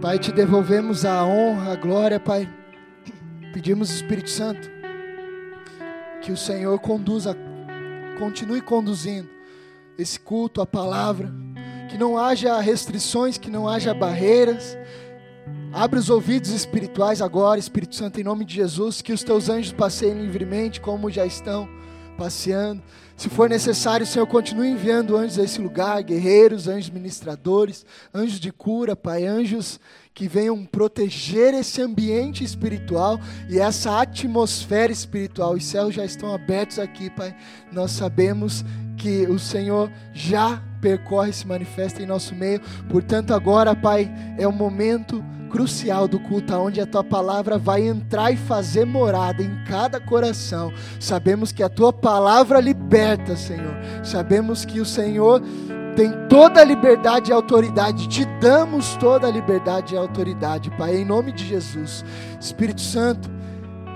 [0.00, 2.48] Pai, te devolvemos a honra, a glória, Pai.
[3.52, 4.70] Pedimos, Espírito Santo,
[6.22, 7.36] que o Senhor conduza,
[8.18, 9.28] continue conduzindo
[9.98, 11.30] esse culto, a palavra,
[11.90, 14.74] que não haja restrições, que não haja barreiras.
[15.70, 19.74] Abre os ouvidos espirituais agora, Espírito Santo, em nome de Jesus, que os teus anjos
[19.74, 21.68] passeiem livremente, como já estão
[22.20, 22.82] passeando.
[23.16, 28.52] Se for necessário, Senhor, continue enviando anjos a esse lugar, guerreiros, anjos ministradores, anjos de
[28.52, 29.80] cura, Pai, anjos
[30.12, 33.18] que venham proteger esse ambiente espiritual
[33.48, 35.54] e essa atmosfera espiritual.
[35.54, 37.34] Os céus já estão abertos aqui, Pai.
[37.72, 38.66] Nós sabemos
[38.98, 42.60] que o Senhor já percorre se manifesta em nosso meio.
[42.88, 48.32] Portanto, agora, Pai, é o momento crucial do culto, onde a tua palavra vai entrar
[48.32, 50.72] e fazer morada em cada coração.
[50.98, 53.74] Sabemos que a tua palavra liberta, Senhor.
[54.02, 55.42] Sabemos que o Senhor
[55.96, 58.08] tem toda a liberdade e autoridade.
[58.08, 62.04] Te damos toda a liberdade e autoridade, Pai, em nome de Jesus.
[62.40, 63.28] Espírito Santo,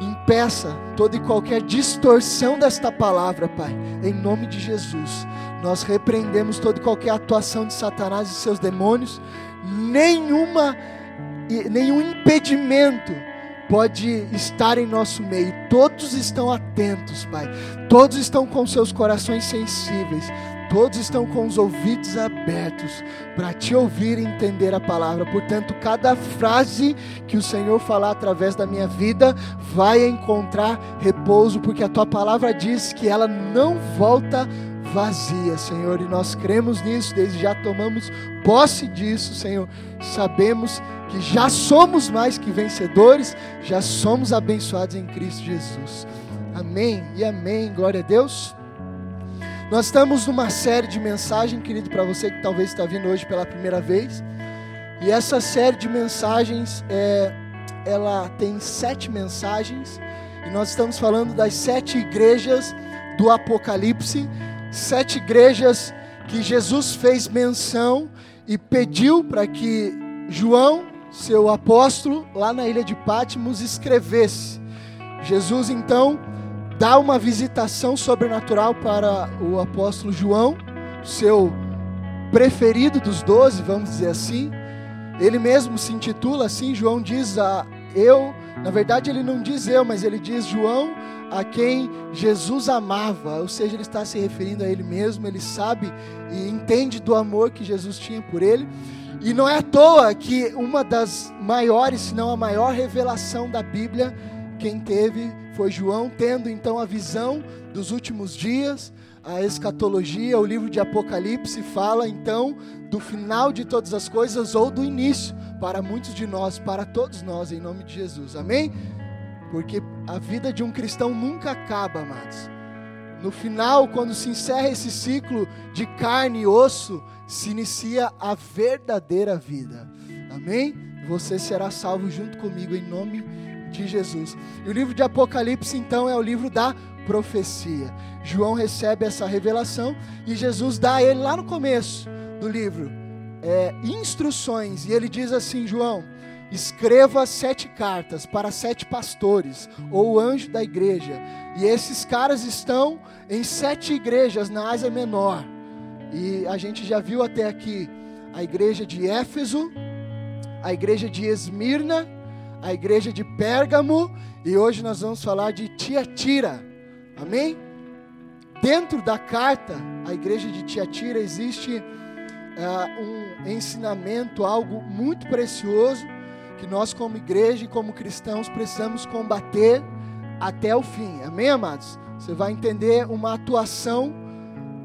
[0.00, 5.26] impeça toda e qualquer distorção desta palavra, Pai, em nome de Jesus.
[5.64, 9.18] Nós repreendemos toda e qualquer atuação de Satanás e seus demônios.
[9.64, 10.76] Nenhuma
[11.70, 13.12] nenhum impedimento
[13.66, 15.54] pode estar em nosso meio.
[15.70, 17.48] Todos estão atentos, Pai.
[17.88, 20.30] Todos estão com seus corações sensíveis.
[20.68, 23.02] Todos estão com os ouvidos abertos
[23.34, 25.24] para te ouvir e entender a palavra.
[25.24, 26.94] Portanto, cada frase
[27.26, 29.34] que o Senhor falar através da minha vida
[29.72, 34.46] vai encontrar repouso, porque a tua palavra diz que ela não volta
[34.94, 38.10] vazia, Senhor, e nós cremos nisso, desde já tomamos
[38.44, 39.68] posse disso, Senhor.
[40.00, 46.06] Sabemos que já somos mais que vencedores, já somos abençoados em Cristo Jesus.
[46.54, 47.74] Amém e amém.
[47.74, 48.54] Glória a Deus.
[49.68, 53.44] Nós estamos numa série de mensagens, querido, para você que talvez está vindo hoje pela
[53.44, 54.22] primeira vez.
[55.02, 57.32] E essa série de mensagens, é,
[57.84, 60.00] ela tem sete mensagens.
[60.46, 62.72] E nós estamos falando das sete igrejas
[63.18, 64.28] do Apocalipse.
[64.74, 65.94] Sete igrejas
[66.26, 68.10] que Jesus fez menção
[68.44, 69.94] e pediu para que
[70.28, 74.60] João, seu apóstolo, lá na ilha de Patmos, escrevesse.
[75.22, 76.18] Jesus então
[76.76, 80.56] dá uma visitação sobrenatural para o apóstolo João,
[81.04, 81.52] seu
[82.32, 84.50] preferido dos doze, vamos dizer assim.
[85.20, 87.64] Ele mesmo se intitula assim, João diz a
[87.94, 90.92] eu, na verdade ele não diz eu, mas ele diz João,
[91.34, 95.92] a quem Jesus amava, ou seja, ele está se referindo a ele mesmo, ele sabe
[96.30, 98.68] e entende do amor que Jesus tinha por ele.
[99.20, 103.64] E não é à toa que uma das maiores, se não a maior revelação da
[103.64, 104.14] Bíblia,
[104.60, 107.42] quem teve foi João, tendo então a visão
[107.72, 108.92] dos últimos dias,
[109.24, 112.56] a escatologia, o livro de Apocalipse fala então
[112.90, 117.22] do final de todas as coisas ou do início, para muitos de nós, para todos
[117.22, 118.70] nós, em nome de Jesus, amém?
[119.50, 122.50] Porque a vida de um cristão nunca acaba, amados.
[123.22, 129.36] No final, quando se encerra esse ciclo de carne e osso, se inicia a verdadeira
[129.36, 129.88] vida,
[130.30, 130.74] amém?
[131.08, 133.22] Você será salvo junto comigo em nome
[133.70, 134.36] de Jesus.
[134.64, 136.74] E o livro de Apocalipse, então, é o livro da
[137.06, 137.92] profecia.
[138.22, 139.94] João recebe essa revelação
[140.26, 142.08] e Jesus dá a ele lá no começo
[142.40, 143.04] do livro
[143.44, 144.86] é, instruções.
[144.86, 146.02] E ele diz assim: João,
[146.54, 151.20] escreva sete cartas para sete pastores, ou anjo da igreja.
[151.56, 155.44] E esses caras estão em sete igrejas na Ásia Menor.
[156.12, 157.88] E a gente já viu até aqui
[158.32, 159.72] a igreja de Éfeso,
[160.62, 162.06] a igreja de Esmirna,
[162.62, 164.10] a igreja de Pérgamo
[164.44, 166.64] e hoje nós vamos falar de Tiatira.
[167.16, 167.56] Amém?
[168.62, 169.74] Dentro da carta,
[170.06, 176.13] a igreja de Tiatira existe uh, um ensinamento, algo muito precioso
[176.58, 179.82] que nós como igreja e como cristãos precisamos combater
[180.40, 181.22] até o fim.
[181.22, 181.98] Amém, amados?
[182.18, 184.12] Você vai entender uma atuação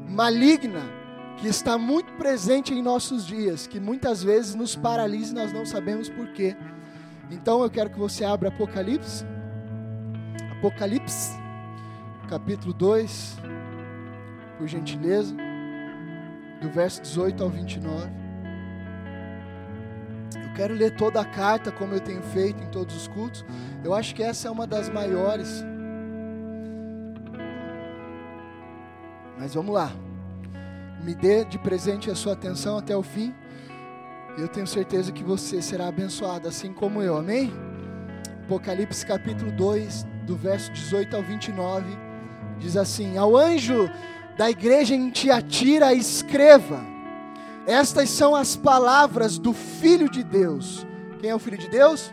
[0.08, 0.82] maligna
[1.36, 5.64] que está muito presente em nossos dias, que muitas vezes nos paralisa e nós não
[5.64, 6.54] sabemos por quê.
[7.30, 9.24] Então eu quero que você abra Apocalipse.
[10.58, 11.38] Apocalipse,
[12.28, 13.38] capítulo 2,
[14.58, 15.34] por gentileza,
[16.60, 18.19] do verso 18 ao 29.
[20.60, 23.42] Quero ler toda a carta, como eu tenho feito em todos os cultos.
[23.82, 25.64] Eu acho que essa é uma das maiores.
[29.38, 29.90] Mas vamos lá.
[31.02, 33.34] Me dê de presente a sua atenção até o fim.
[34.36, 37.50] Eu tenho certeza que você será abençoado, assim como eu, amém?
[38.44, 41.86] Apocalipse capítulo 2, do verso 18 ao 29,
[42.58, 43.88] diz assim: Ao anjo
[44.36, 46.84] da igreja em Tiatira, escreva:
[47.66, 50.86] Estas são as palavras do Filho de Deus,
[51.20, 52.12] Quem é o Filho de Deus?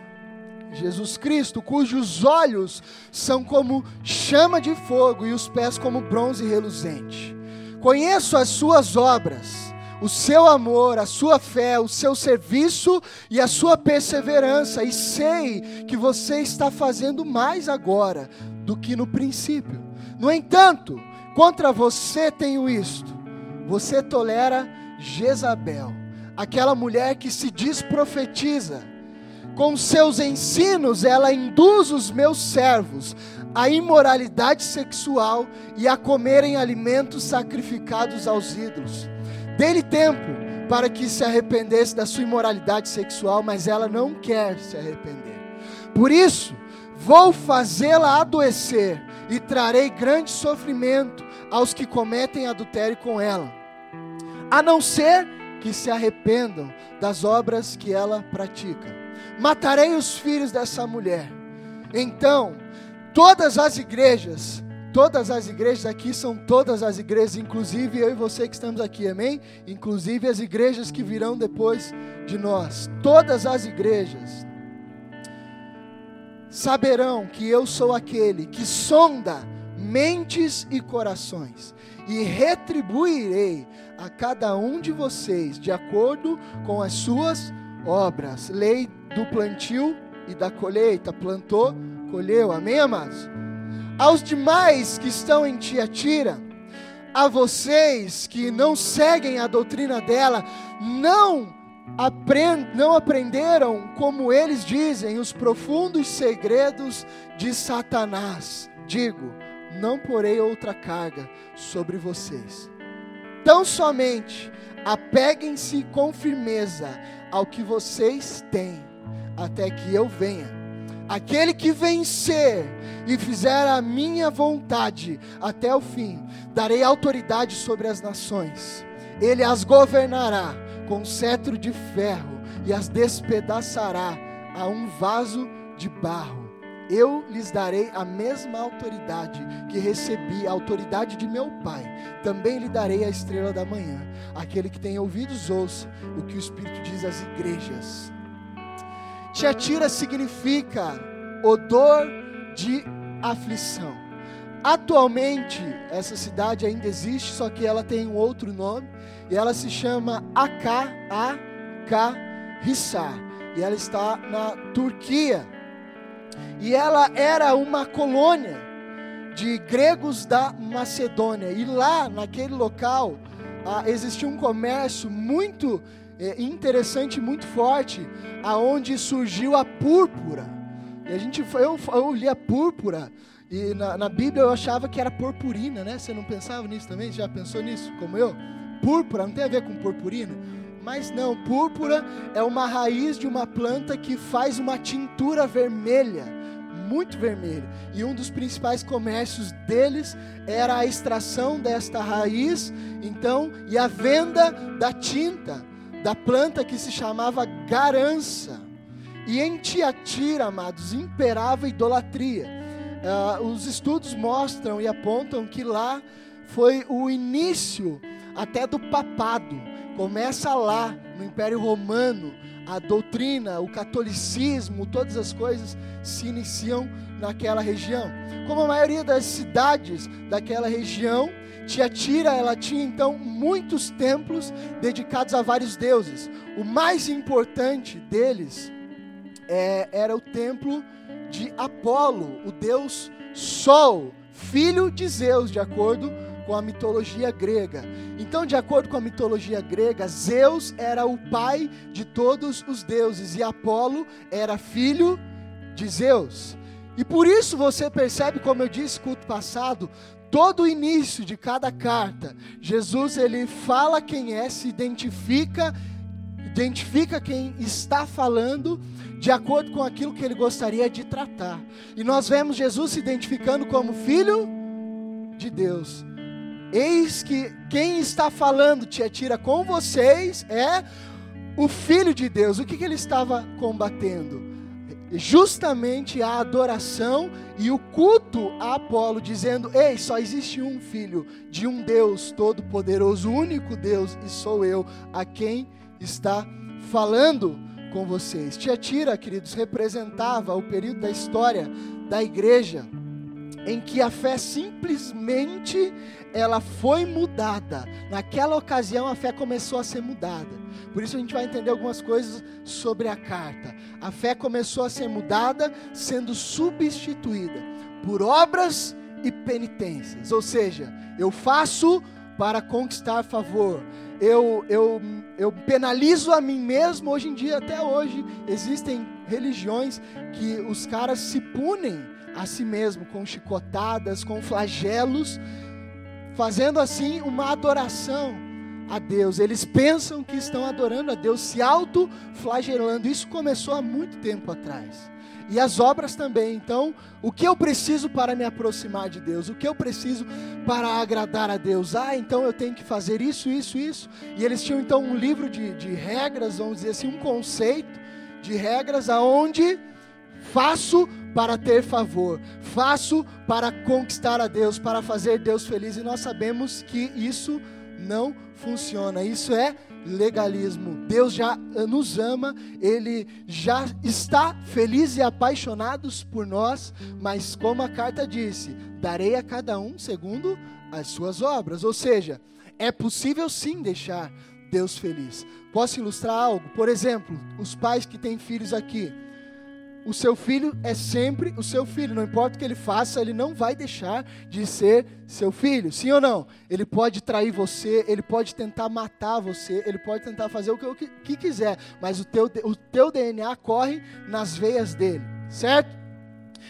[0.72, 7.34] Jesus Cristo, cujos olhos são como chama de fogo e os pés como bronze reluzente.
[7.80, 13.00] Conheço as suas obras, o seu amor, a sua fé, o seu serviço
[13.30, 18.28] e a sua perseverança, e sei que você está fazendo mais agora
[18.64, 19.80] do que no princípio.
[20.18, 21.00] No entanto,
[21.34, 23.17] contra você tenho isto:
[23.68, 24.66] você tolera
[24.98, 25.92] Jezabel,
[26.36, 28.80] aquela mulher que se diz profetiza
[29.54, 33.16] com seus ensinos, ela induz os meus servos
[33.54, 39.08] à imoralidade sexual e a comerem alimentos sacrificados aos ídolos.
[39.58, 44.76] Dê-lhe tempo para que se arrependesse da sua imoralidade sexual, mas ela não quer se
[44.76, 45.36] arrepender.
[45.92, 46.54] Por isso,
[46.96, 53.52] vou fazê-la adoecer e trarei grande sofrimento aos que cometem adultério com ela,
[54.50, 55.26] a não ser
[55.60, 59.08] que se arrependam das obras que ela pratica
[59.38, 61.30] matarei os filhos dessa mulher.
[61.94, 62.56] Então,
[63.14, 64.62] todas as igrejas,
[64.92, 69.08] todas as igrejas aqui são todas as igrejas, inclusive eu e você que estamos aqui,
[69.08, 69.40] amém?
[69.66, 71.94] Inclusive as igrejas que virão depois
[72.26, 74.46] de nós, todas as igrejas
[76.50, 79.36] saberão que eu sou aquele que sonda
[79.76, 81.74] mentes e corações
[82.08, 83.66] e retribuirei
[83.98, 87.52] a cada um de vocês de acordo com as suas
[87.84, 88.48] obras.
[88.48, 89.96] Lei do plantio
[90.28, 91.12] e da colheita.
[91.12, 91.74] Plantou,
[92.12, 92.52] colheu.
[92.52, 93.28] Amém, amados?
[93.98, 96.38] Aos demais que estão em Tiatira,
[97.12, 100.44] a vocês que não seguem a doutrina dela,
[100.80, 101.52] não,
[101.96, 107.04] aprend, não aprenderam, como eles dizem, os profundos segredos
[107.36, 108.70] de Satanás.
[108.86, 109.34] Digo,
[109.80, 112.70] não porei outra carga sobre vocês.
[113.48, 114.52] Tão somente
[114.84, 116.90] apeguem-se com firmeza
[117.32, 118.78] ao que vocês têm
[119.38, 120.46] até que eu venha.
[121.08, 122.66] Aquele que vencer
[123.06, 126.22] e fizer a minha vontade até o fim,
[126.52, 128.84] darei autoridade sobre as nações.
[129.18, 130.54] Ele as governará
[130.86, 134.14] com cetro de ferro e as despedaçará
[134.54, 135.48] a um vaso
[135.78, 136.47] de barro.
[136.90, 141.84] Eu lhes darei a mesma autoridade que recebi, a autoridade de meu Pai.
[142.22, 144.00] Também lhe darei a estrela da manhã.
[144.34, 145.86] Aquele que tem ouvidos, ouça
[146.18, 148.12] o que o Espírito diz às igrejas.
[149.34, 150.98] Tiatira significa
[151.44, 152.06] odor
[152.56, 152.82] de
[153.22, 153.94] aflição.
[154.64, 158.88] Atualmente, essa cidade ainda existe, só que ela tem um outro nome,
[159.30, 161.38] e ela se chama Aka,
[162.66, 163.14] Hissar,
[163.56, 165.46] e ela está na Turquia.
[166.60, 168.56] E ela era uma colônia
[169.34, 173.16] de gregos da Macedônia, e lá, naquele local,
[173.64, 175.80] ah, existia um comércio muito
[176.18, 178.04] é, interessante, muito forte,
[178.42, 180.48] aonde surgiu a púrpura.
[181.08, 183.12] E a gente eu, eu li a púrpura
[183.50, 185.98] e na, na, Bíblia eu achava que era purpurina, né?
[185.98, 187.10] Você não pensava nisso também?
[187.10, 188.34] Você já pensou nisso, como eu?
[188.82, 190.34] Púrpura não tem a ver com purpurina,
[190.88, 191.36] mas não.
[191.36, 192.02] Púrpura
[192.34, 196.24] é uma raiz de uma planta que faz uma tintura vermelha,
[196.88, 197.68] muito vermelha.
[197.92, 204.50] E um dos principais comércios deles era a extração desta raiz, então, e a venda
[204.78, 205.62] da tinta
[206.02, 208.58] da planta que se chamava garança.
[209.26, 212.48] E em Tiatira, amados, imperava idolatria.
[213.38, 216.00] Uh, os estudos mostram e apontam que lá
[216.46, 218.00] foi o início
[218.34, 219.77] até do papado.
[219.98, 222.32] Começa lá, no Império Romano,
[222.68, 226.88] a doutrina, o catolicismo, todas as coisas se iniciam
[227.18, 228.08] naquela região.
[228.46, 231.28] Como a maioria das cidades daquela região,
[231.66, 236.30] Tiatira, ela tinha então muitos templos dedicados a vários deuses.
[236.56, 238.70] O mais importante deles
[239.48, 240.84] é, era o templo
[241.28, 247.82] de Apolo, o deus Sol, filho de Zeus, de acordo com a mitologia grega.
[248.18, 253.34] Então, de acordo com a mitologia grega, Zeus era o pai de todos os deuses
[253.34, 255.18] e Apolo era filho
[255.74, 256.56] de Zeus.
[256.96, 259.88] E por isso você percebe, como eu disse culto passado,
[260.30, 265.72] todo o início de cada carta, Jesus ele fala quem é, se identifica,
[266.44, 268.80] identifica quem está falando
[269.18, 271.60] de acordo com aquilo que ele gostaria de tratar.
[271.96, 274.48] E nós vemos Jesus se identificando como filho
[275.36, 276.04] de Deus.
[276.72, 280.84] Eis que quem está falando, te atira com vocês, é
[281.56, 282.58] o Filho de Deus.
[282.58, 284.48] O que, que ele estava combatendo?
[285.12, 291.66] justamente a adoração e o culto a Apolo, dizendo: Ei, só existe um filho de
[291.66, 295.66] um Deus todo-poderoso, único Deus, e sou eu a quem
[296.00, 296.46] está
[296.90, 297.58] falando
[297.92, 298.56] com vocês.
[298.56, 301.68] Tiatira, queridos, representava o período da história
[302.08, 302.86] da igreja
[303.68, 305.92] em que a fé simplesmente
[306.32, 307.84] ela foi mudada.
[308.10, 310.56] Naquela ocasião a fé começou a ser mudada.
[310.94, 313.74] Por isso a gente vai entender algumas coisas sobre a carta.
[314.00, 317.62] A fé começou a ser mudada, sendo substituída
[318.04, 320.32] por obras e penitências.
[320.32, 322.02] Ou seja, eu faço
[322.38, 323.82] para conquistar favor.
[324.18, 325.02] Eu, eu,
[325.36, 327.10] eu penalizo a mim mesmo.
[327.10, 330.00] Hoje em dia, até hoje, existem religiões
[330.32, 335.40] que os caras se punem a si mesmo com chicotadas, com flagelos,
[336.34, 338.34] fazendo assim uma adoração
[338.88, 339.38] a Deus.
[339.38, 343.08] Eles pensam que estão adorando a Deus, se auto-flagelando.
[343.08, 345.10] Isso começou há muito tempo atrás.
[345.50, 346.54] E as obras também.
[346.54, 349.48] Então, o que eu preciso para me aproximar de Deus?
[349.48, 350.26] O que eu preciso
[350.66, 351.96] para agradar a Deus?
[351.96, 354.10] Ah, então eu tenho que fazer isso, isso, isso.
[354.36, 357.98] E eles tinham então um livro de, de regras, vamos dizer assim, um conceito
[358.42, 359.78] de regras aonde
[360.40, 365.96] faço para ter favor, faço para conquistar a Deus, para fazer Deus feliz.
[365.96, 367.60] E nós sabemos que isso
[367.98, 369.22] não funciona.
[369.22, 369.76] Isso é
[370.06, 371.06] legalismo.
[371.06, 377.88] Deus já nos ama, Ele já está feliz e apaixonado por nós, mas como a
[377.88, 380.58] carta disse, darei a cada um segundo
[380.90, 381.84] as suas obras.
[381.84, 382.40] Ou seja,
[382.78, 384.32] é possível sim deixar
[384.70, 385.46] Deus feliz.
[385.72, 386.68] Posso ilustrar algo?
[386.70, 389.12] Por exemplo, os pais que têm filhos aqui
[390.08, 393.34] o seu filho é sempre o seu filho, não importa o que ele faça, ele
[393.34, 396.46] não vai deixar de ser seu filho, sim ou não?
[396.70, 400.86] Ele pode trair você, ele pode tentar matar você, ele pode tentar fazer o que,
[400.86, 405.94] o que quiser, mas o teu, o teu DNA corre nas veias dele, certo?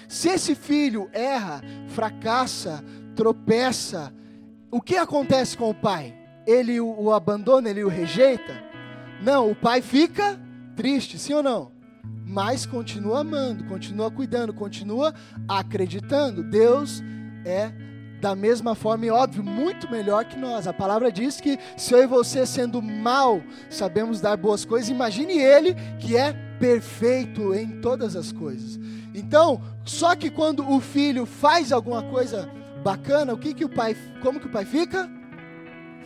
[0.08, 2.82] Se esse filho erra, fracassa,
[3.14, 4.12] tropeça,
[4.68, 6.12] o que acontece com o pai?
[6.44, 8.64] Ele o, o abandona, ele o rejeita?
[9.22, 10.40] Não, o pai fica
[10.74, 11.77] triste, sim ou não?
[12.26, 15.14] Mas continua amando, continua cuidando, continua
[15.48, 16.42] acreditando.
[16.42, 17.02] Deus
[17.44, 17.72] é
[18.20, 20.66] da mesma forma e óbvio, muito melhor que nós.
[20.66, 25.38] A palavra diz que se eu e você sendo mal sabemos dar boas coisas, imagine
[25.38, 28.78] ele que é perfeito em todas as coisas.
[29.14, 32.50] Então, só que quando o filho faz alguma coisa
[32.82, 35.08] bacana, o que que o pai, como que o pai fica?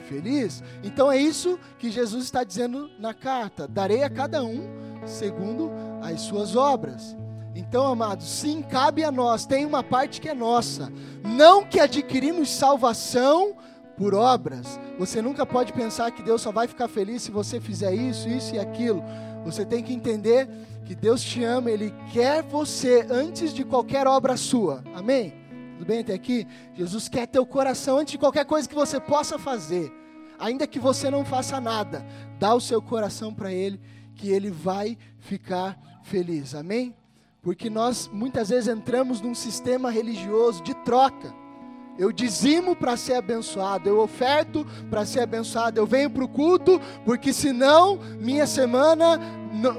[0.08, 0.62] Feliz.
[0.82, 6.20] Então é isso que Jesus está dizendo na carta: darei a cada um segundo as
[6.20, 7.16] suas obras.
[7.54, 10.90] Então, amados, sim, cabe a nós, tem uma parte que é nossa.
[11.22, 13.54] Não que adquirimos salvação
[13.96, 14.80] por obras.
[14.98, 18.54] Você nunca pode pensar que Deus só vai ficar feliz se você fizer isso, isso
[18.54, 19.02] e aquilo.
[19.44, 20.48] Você tem que entender
[20.84, 24.82] que Deus te ama, Ele quer você antes de qualquer obra sua.
[24.94, 25.34] Amém?
[25.76, 26.46] Tudo bem até aqui?
[26.74, 29.92] Jesus quer teu coração antes de qualquer coisa que você possa fazer.
[30.38, 32.04] Ainda que você não faça nada,
[32.38, 33.80] dá o seu coração para Ele
[34.14, 36.54] que ele vai ficar feliz.
[36.54, 36.94] Amém?
[37.42, 41.34] Porque nós muitas vezes entramos num sistema religioso de troca.
[41.98, 46.80] Eu dizimo para ser abençoado, eu oferto para ser abençoado, eu venho para o culto,
[47.04, 49.20] porque senão minha semana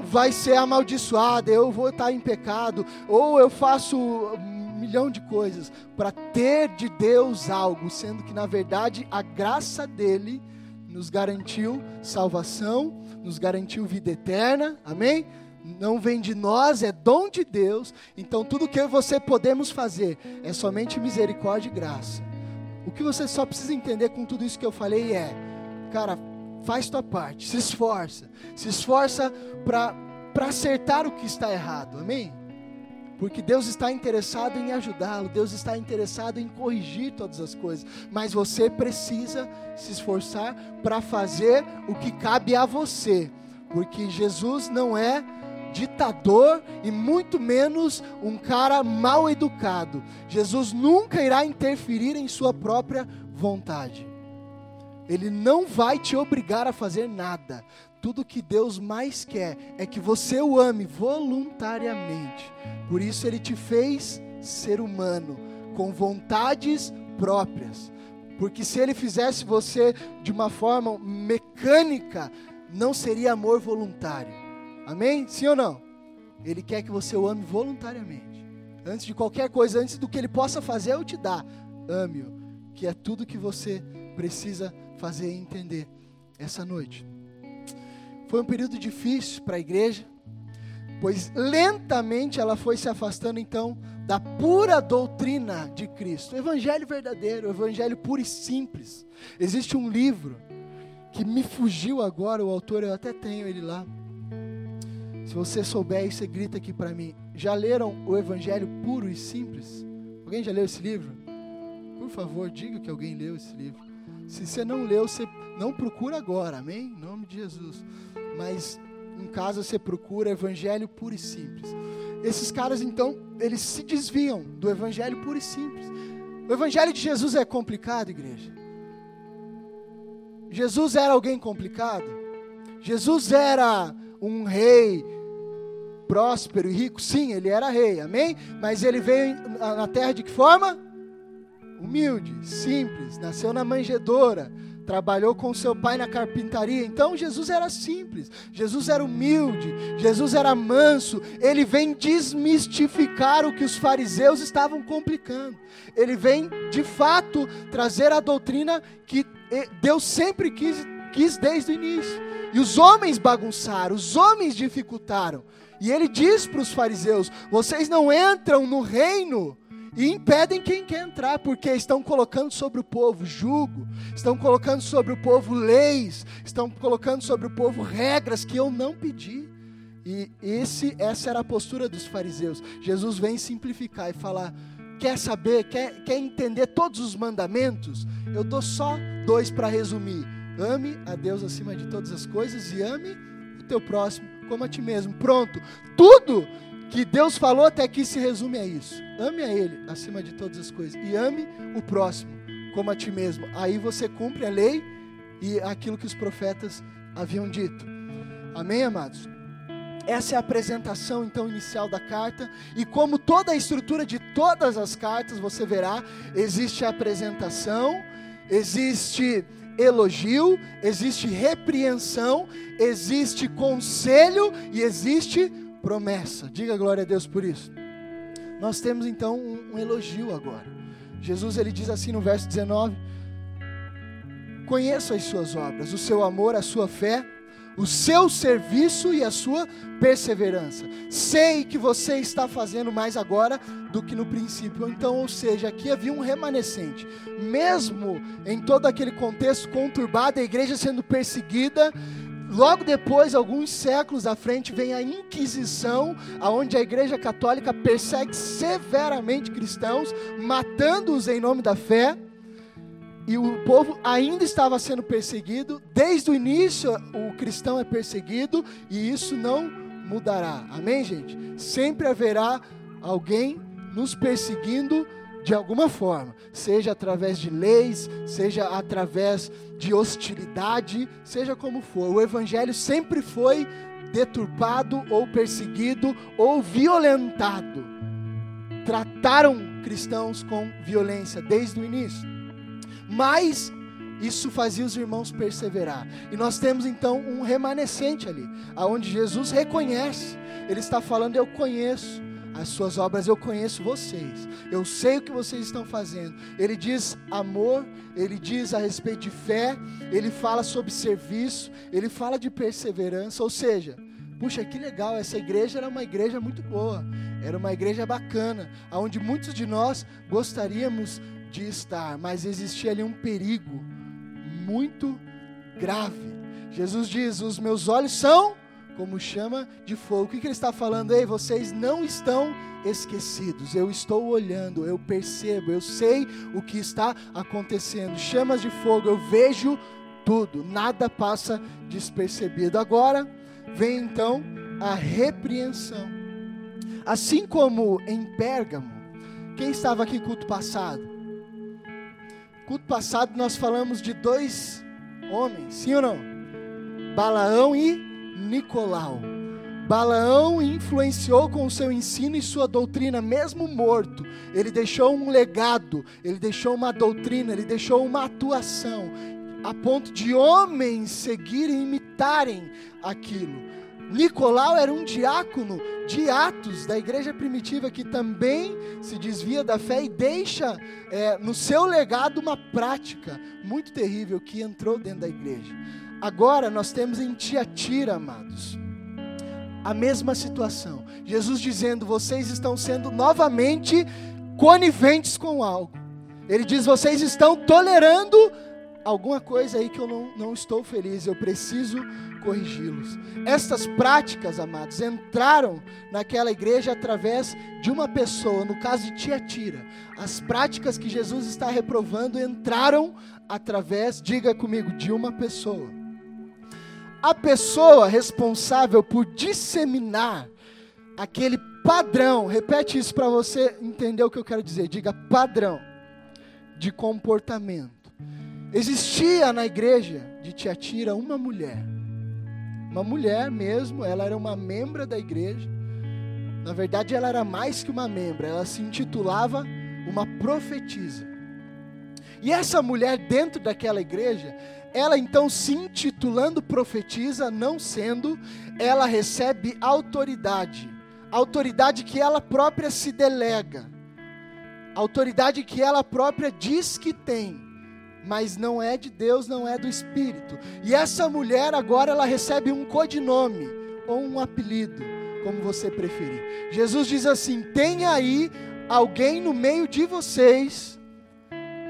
[0.04, 5.72] vai ser amaldiçoada, eu vou estar em pecado, ou eu faço um milhão de coisas
[5.96, 10.40] para ter de Deus algo, sendo que na verdade a graça dele
[10.88, 15.26] nos garantiu salvação nos garantiu vida eterna, amém?
[15.80, 17.94] Não vem de nós, é dom de Deus.
[18.16, 22.22] Então tudo que você podemos fazer é somente misericórdia e graça.
[22.86, 25.34] O que você só precisa entender com tudo isso que eu falei é,
[25.90, 26.18] cara,
[26.64, 29.32] faz tua parte, se esforça, se esforça
[29.64, 32.30] para acertar o que está errado, amém?
[33.18, 38.32] Porque Deus está interessado em ajudá-lo, Deus está interessado em corrigir todas as coisas, mas
[38.32, 43.30] você precisa se esforçar para fazer o que cabe a você,
[43.70, 45.24] porque Jesus não é
[45.72, 50.02] ditador e muito menos um cara mal educado.
[50.28, 54.06] Jesus nunca irá interferir em sua própria vontade.
[55.08, 57.62] Ele não vai te obrigar a fazer nada.
[58.04, 62.52] Tudo que Deus mais quer é que você o ame voluntariamente.
[62.86, 65.38] Por isso ele te fez ser humano,
[65.74, 67.90] com vontades próprias.
[68.38, 72.30] Porque se ele fizesse você de uma forma mecânica,
[72.68, 74.34] não seria amor voluntário.
[74.86, 75.26] Amém?
[75.26, 75.80] Sim ou não?
[76.44, 78.44] Ele quer que você o ame voluntariamente.
[78.84, 81.42] Antes de qualquer coisa, antes do que ele possa fazer, eu te dar.
[81.88, 83.82] Ame-o, que é tudo que você
[84.14, 85.88] precisa fazer e entender
[86.38, 87.13] essa noite.
[88.34, 90.04] Foi um período difícil para a igreja,
[91.00, 97.46] pois lentamente ela foi se afastando então da pura doutrina de Cristo, o evangelho verdadeiro,
[97.46, 99.06] o evangelho puro e simples.
[99.38, 100.36] Existe um livro
[101.12, 103.86] que me fugiu agora, o autor eu até tenho ele lá.
[105.24, 107.14] Se você souber, você grita aqui para mim.
[107.36, 109.86] Já leram o Evangelho puro e simples?
[110.24, 111.12] Alguém já leu esse livro?
[112.00, 113.80] Por favor, diga que alguém leu esse livro.
[114.26, 115.24] Se você não leu, você
[115.56, 116.86] não procura agora, amém?
[116.86, 117.84] Em nome de Jesus.
[118.36, 118.80] Mas
[119.18, 121.70] em casa você procura Evangelho puro e simples.
[122.22, 125.86] Esses caras, então, eles se desviam do Evangelho puro e simples.
[126.48, 128.52] O Evangelho de Jesus é complicado, igreja.
[130.50, 132.04] Jesus era alguém complicado.
[132.80, 135.04] Jesus era um rei
[136.06, 137.00] próspero e rico.
[137.00, 138.36] Sim, ele era rei, amém?
[138.60, 140.78] Mas ele veio na terra de que forma?
[141.80, 144.52] Humilde, simples, nasceu na manjedoura
[144.84, 146.84] trabalhou com seu pai na carpintaria.
[146.84, 151.20] Então Jesus era simples, Jesus era humilde, Jesus era manso.
[151.40, 155.56] Ele vem desmistificar o que os fariseus estavam complicando.
[155.96, 159.26] Ele vem, de fato, trazer a doutrina que
[159.80, 162.22] Deus sempre quis, quis desde o início.
[162.52, 165.42] E os homens bagunçaram, os homens dificultaram.
[165.80, 169.56] E ele diz para os fariseus: vocês não entram no reino
[169.96, 175.12] e impedem quem quer entrar, porque estão colocando sobre o povo jugo, estão colocando sobre
[175.12, 179.48] o povo leis, estão colocando sobre o povo regras que eu não pedi.
[180.04, 182.62] E esse, essa era a postura dos fariseus.
[182.82, 184.52] Jesus vem simplificar e falar:
[184.98, 188.06] quer saber, quer, quer entender todos os mandamentos?
[188.34, 190.26] Eu dou só dois para resumir:
[190.58, 193.16] ame a Deus acima de todas as coisas e ame
[193.60, 195.14] o teu próximo como a ti mesmo.
[195.14, 195.60] Pronto,
[195.96, 196.46] tudo
[196.94, 199.02] que Deus falou até aqui se resume a isso.
[199.18, 202.30] Ame a Ele acima de todas as coisas e ame o próximo
[202.72, 203.48] como a ti mesmo.
[203.56, 204.80] Aí você cumpre a lei
[205.42, 206.84] e aquilo que os profetas
[207.16, 207.84] haviam dito.
[208.54, 209.28] Amém, amados?
[210.06, 214.76] Essa é a apresentação então inicial da carta, e como toda a estrutura de todas
[214.76, 218.00] as cartas, você verá, existe a apresentação,
[218.48, 219.44] existe
[219.78, 222.46] elogio, existe repreensão,
[222.78, 225.50] existe conselho e existe
[225.84, 226.48] promessa.
[226.50, 227.70] Diga glória a Deus por isso.
[228.58, 230.64] Nós temos então um, um elogio agora.
[231.20, 232.96] Jesus ele diz assim no verso 19:
[234.66, 237.24] Conheço as suas obras, o seu amor, a sua fé,
[237.76, 239.68] o seu serviço e a sua
[240.00, 240.86] perseverança.
[241.10, 243.60] Sei que você está fazendo mais agora
[243.92, 244.88] do que no princípio.
[244.88, 247.06] Então, ou seja, aqui havia um remanescente.
[247.40, 251.92] Mesmo em todo aquele contexto conturbado, a igreja sendo perseguida,
[252.50, 259.50] Logo depois, alguns séculos à frente, vem a Inquisição, aonde a Igreja Católica persegue severamente
[259.50, 262.16] cristãos, matando-os em nome da fé.
[263.26, 269.10] E o povo ainda estava sendo perseguido, desde o início o cristão é perseguido, e
[269.10, 269.70] isso não
[270.06, 270.66] mudará.
[270.70, 271.36] Amém, gente?
[271.56, 272.60] Sempre haverá
[273.00, 273.58] alguém
[273.94, 275.06] nos perseguindo
[275.44, 282.08] de alguma forma, seja através de leis, seja através de hostilidade, seja como for.
[282.08, 283.68] O evangelho sempre foi
[284.10, 287.84] deturpado ou perseguido ou violentado.
[288.86, 292.26] Trataram cristãos com violência desde o início.
[293.06, 293.70] Mas
[294.22, 296.08] isso fazia os irmãos perseverar.
[296.32, 300.38] E nós temos então um remanescente ali, aonde Jesus reconhece.
[300.70, 302.22] Ele está falando: Eu conheço
[302.54, 306.34] as suas obras, eu conheço vocês, eu sei o que vocês estão fazendo.
[306.58, 309.76] Ele diz amor, ele diz a respeito de fé,
[310.12, 313.96] ele fala sobre serviço, ele fala de perseverança, ou seja,
[314.38, 317.04] puxa, que legal, essa igreja era uma igreja muito boa,
[317.42, 323.12] era uma igreja bacana, onde muitos de nós gostaríamos de estar, mas existia ali um
[323.12, 323.82] perigo
[324.64, 325.18] muito
[325.78, 326.34] grave.
[326.70, 328.54] Jesus diz: Os meus olhos são
[328.96, 330.24] como chama de fogo.
[330.24, 331.12] O que, que ele está falando?
[331.12, 332.54] Ei, vocês não estão
[332.84, 333.74] esquecidos.
[333.74, 338.18] Eu estou olhando, eu percebo, eu sei o que está acontecendo.
[338.18, 339.78] Chamas de fogo, eu vejo
[340.24, 342.78] tudo, nada passa despercebido.
[342.78, 343.28] Agora
[343.74, 344.42] vem então
[344.80, 346.08] a repreensão.
[347.06, 348.90] Assim como em Pérgamo,
[349.56, 351.02] quem estava aqui culto passado?
[352.66, 354.82] Culto passado nós falamos de dois
[355.30, 356.34] homens, sim ou não?
[357.14, 359.20] Balaão e Nicolau.
[359.86, 364.24] Balaão influenciou com o seu ensino e sua doutrina, mesmo morto.
[364.54, 369.10] Ele deixou um legado, ele deixou uma doutrina, ele deixou uma atuação,
[369.62, 372.70] a ponto de homens seguirem e imitarem
[373.02, 373.74] aquilo.
[374.10, 380.04] Nicolau era um diácono de Atos, da igreja primitiva, que também se desvia da fé
[380.04, 380.78] e deixa
[381.10, 385.74] é, no seu legado uma prática muito terrível que entrou dentro da igreja.
[386.24, 388.78] Agora nós temos em Tiatira, amados,
[389.84, 391.04] a mesma situação.
[391.22, 394.06] Jesus dizendo: vocês estão sendo novamente
[394.56, 395.92] coniventes com algo.
[396.48, 398.38] Ele diz: vocês estão tolerando
[399.04, 401.98] alguma coisa aí que eu não, não estou feliz, eu preciso
[402.42, 403.18] corrigi-los.
[403.44, 409.84] Estas práticas, amados, entraram naquela igreja através de uma pessoa, no caso de Tiatira.
[410.16, 413.14] As práticas que Jesus está reprovando entraram
[413.46, 416.02] através, diga comigo, de uma pessoa.
[417.24, 420.46] A pessoa responsável por disseminar
[421.16, 425.80] aquele padrão, repete isso para você entender o que eu quero dizer, diga padrão
[426.78, 428.12] de comportamento.
[428.74, 431.82] Existia na igreja de Tiatira uma mulher,
[432.90, 435.66] uma mulher mesmo, ela era uma membra da igreja.
[436.62, 439.64] Na verdade, ela era mais que uma membra, ela se intitulava
[440.06, 441.26] uma profetisa.
[442.42, 444.54] E essa mulher, dentro daquela igreja,
[444.94, 448.38] ela então se intitulando profetisa, não sendo,
[448.78, 450.88] ela recebe autoridade,
[451.30, 453.90] autoridade que ela própria se delega,
[454.94, 457.64] autoridade que ela própria diz que tem
[458.26, 460.58] mas não é de Deus, não é do Espírito.
[460.82, 463.68] E essa mulher agora ela recebe um codinome
[464.08, 465.02] ou um apelido,
[465.44, 466.70] como você preferir.
[466.72, 468.50] Jesus diz assim: tem aí
[468.88, 470.98] alguém no meio de vocês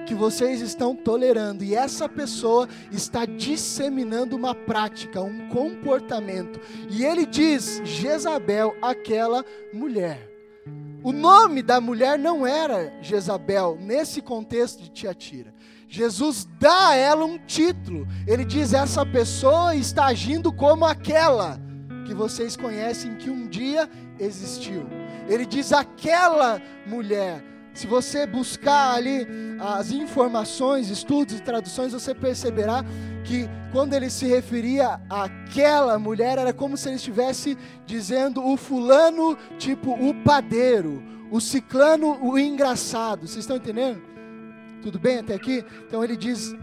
[0.05, 6.61] que vocês estão tolerando, e essa pessoa está disseminando uma prática, um comportamento.
[6.91, 10.31] E ele diz: Jezabel, aquela mulher.
[11.03, 15.53] O nome da mulher não era Jezabel, nesse contexto de Tiatira.
[15.87, 18.07] Jesus dá a ela um título.
[18.27, 21.61] Ele diz: essa pessoa está agindo como aquela
[22.07, 23.89] que vocês conhecem que um dia
[24.19, 24.87] existiu.
[25.29, 27.54] Ele diz: aquela mulher.
[27.75, 29.27] Se você buscar ali
[29.59, 32.85] as informações, estudos e traduções, você perceberá
[33.25, 39.37] que quando ele se referia àquela mulher, era como se ele estivesse dizendo o fulano,
[39.59, 43.27] tipo o padeiro, o ciclano, o engraçado.
[43.27, 44.01] Vocês estão entendendo?
[44.81, 45.65] Tudo bem até aqui?
[45.89, 46.55] Então ele diz: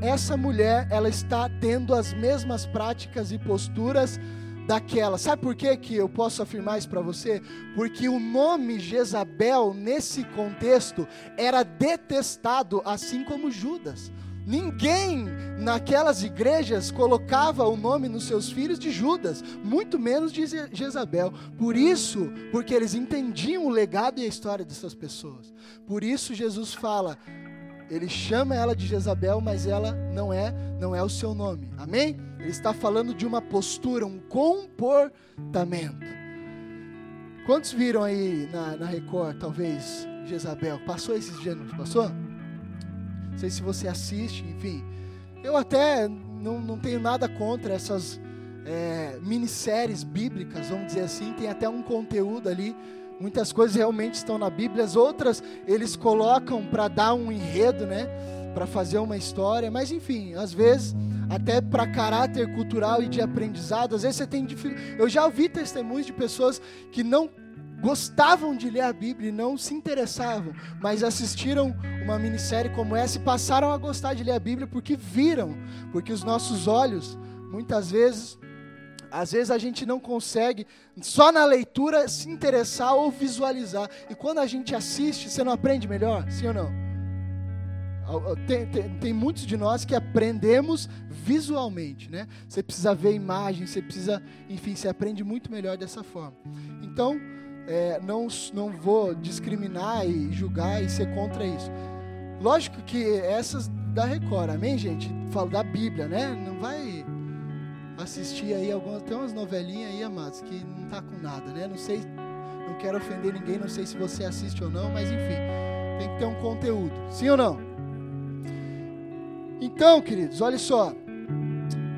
[0.00, 4.18] essa mulher, ela está tendo as mesmas práticas e posturas
[4.66, 5.18] daquela.
[5.18, 7.42] Sabe por que, que eu posso afirmar isso para você?
[7.74, 14.10] Porque o nome Jezabel, nesse contexto, era detestado, assim como Judas.
[14.46, 15.24] Ninguém
[15.58, 21.32] naquelas igrejas colocava o nome nos seus filhos de Judas, muito menos de Jezabel.
[21.58, 25.54] Por isso, porque eles entendiam o legado e a história dessas pessoas.
[25.86, 27.18] Por isso Jesus fala:
[27.90, 31.70] ele chama ela de Jezabel, mas ela não é, não é o seu nome.
[31.76, 32.16] Amém?
[32.38, 36.04] Ele está falando de uma postura, um comportamento.
[37.46, 40.80] Quantos viram aí na, na Record, talvez, Jezabel?
[40.86, 42.08] Passou esses gêneros, passou?
[42.08, 44.82] Não sei se você assiste, enfim.
[45.42, 48.20] Eu até não, não tenho nada contra essas
[48.64, 51.34] é, minisséries bíblicas, vamos dizer assim.
[51.34, 52.74] Tem até um conteúdo ali
[53.24, 58.06] Muitas coisas realmente estão na Bíblia, as outras eles colocam para dar um enredo, né?
[58.52, 60.94] Para fazer uma história, mas enfim, às vezes
[61.30, 64.46] até para caráter cultural e de aprendizado, às vezes você tem.
[64.98, 66.60] Eu já ouvi testemunhos de pessoas
[66.92, 67.30] que não
[67.80, 73.16] gostavam de ler a Bíblia e não se interessavam, mas assistiram uma minissérie como essa
[73.16, 75.56] e passaram a gostar de ler a Bíblia porque viram,
[75.92, 77.18] porque os nossos olhos
[77.50, 78.38] muitas vezes
[79.14, 80.66] às vezes a gente não consegue,
[81.00, 83.88] só na leitura, se interessar ou visualizar.
[84.10, 86.28] E quando a gente assiste, você não aprende melhor?
[86.30, 86.84] Sim ou não?
[88.46, 92.26] Tem, tem, tem muitos de nós que aprendemos visualmente, né?
[92.48, 96.36] Você precisa ver imagem, você precisa, enfim, você aprende muito melhor dessa forma.
[96.82, 97.18] Então,
[97.68, 101.70] é, não, não vou discriminar e julgar e ser contra isso.
[102.40, 105.08] Lógico que essas da Record, amém, gente?
[105.30, 106.34] Falo da Bíblia, né?
[106.34, 107.03] Não vai
[107.98, 111.66] assistir aí algumas, tem umas novelinhas aí, amados, que não tá com nada, né?
[111.66, 112.00] Não sei,
[112.66, 115.36] não quero ofender ninguém, não sei se você assiste ou não, mas enfim,
[115.98, 116.92] tem que ter um conteúdo.
[117.10, 117.58] Sim ou não?
[119.60, 120.92] Então, queridos, olha só.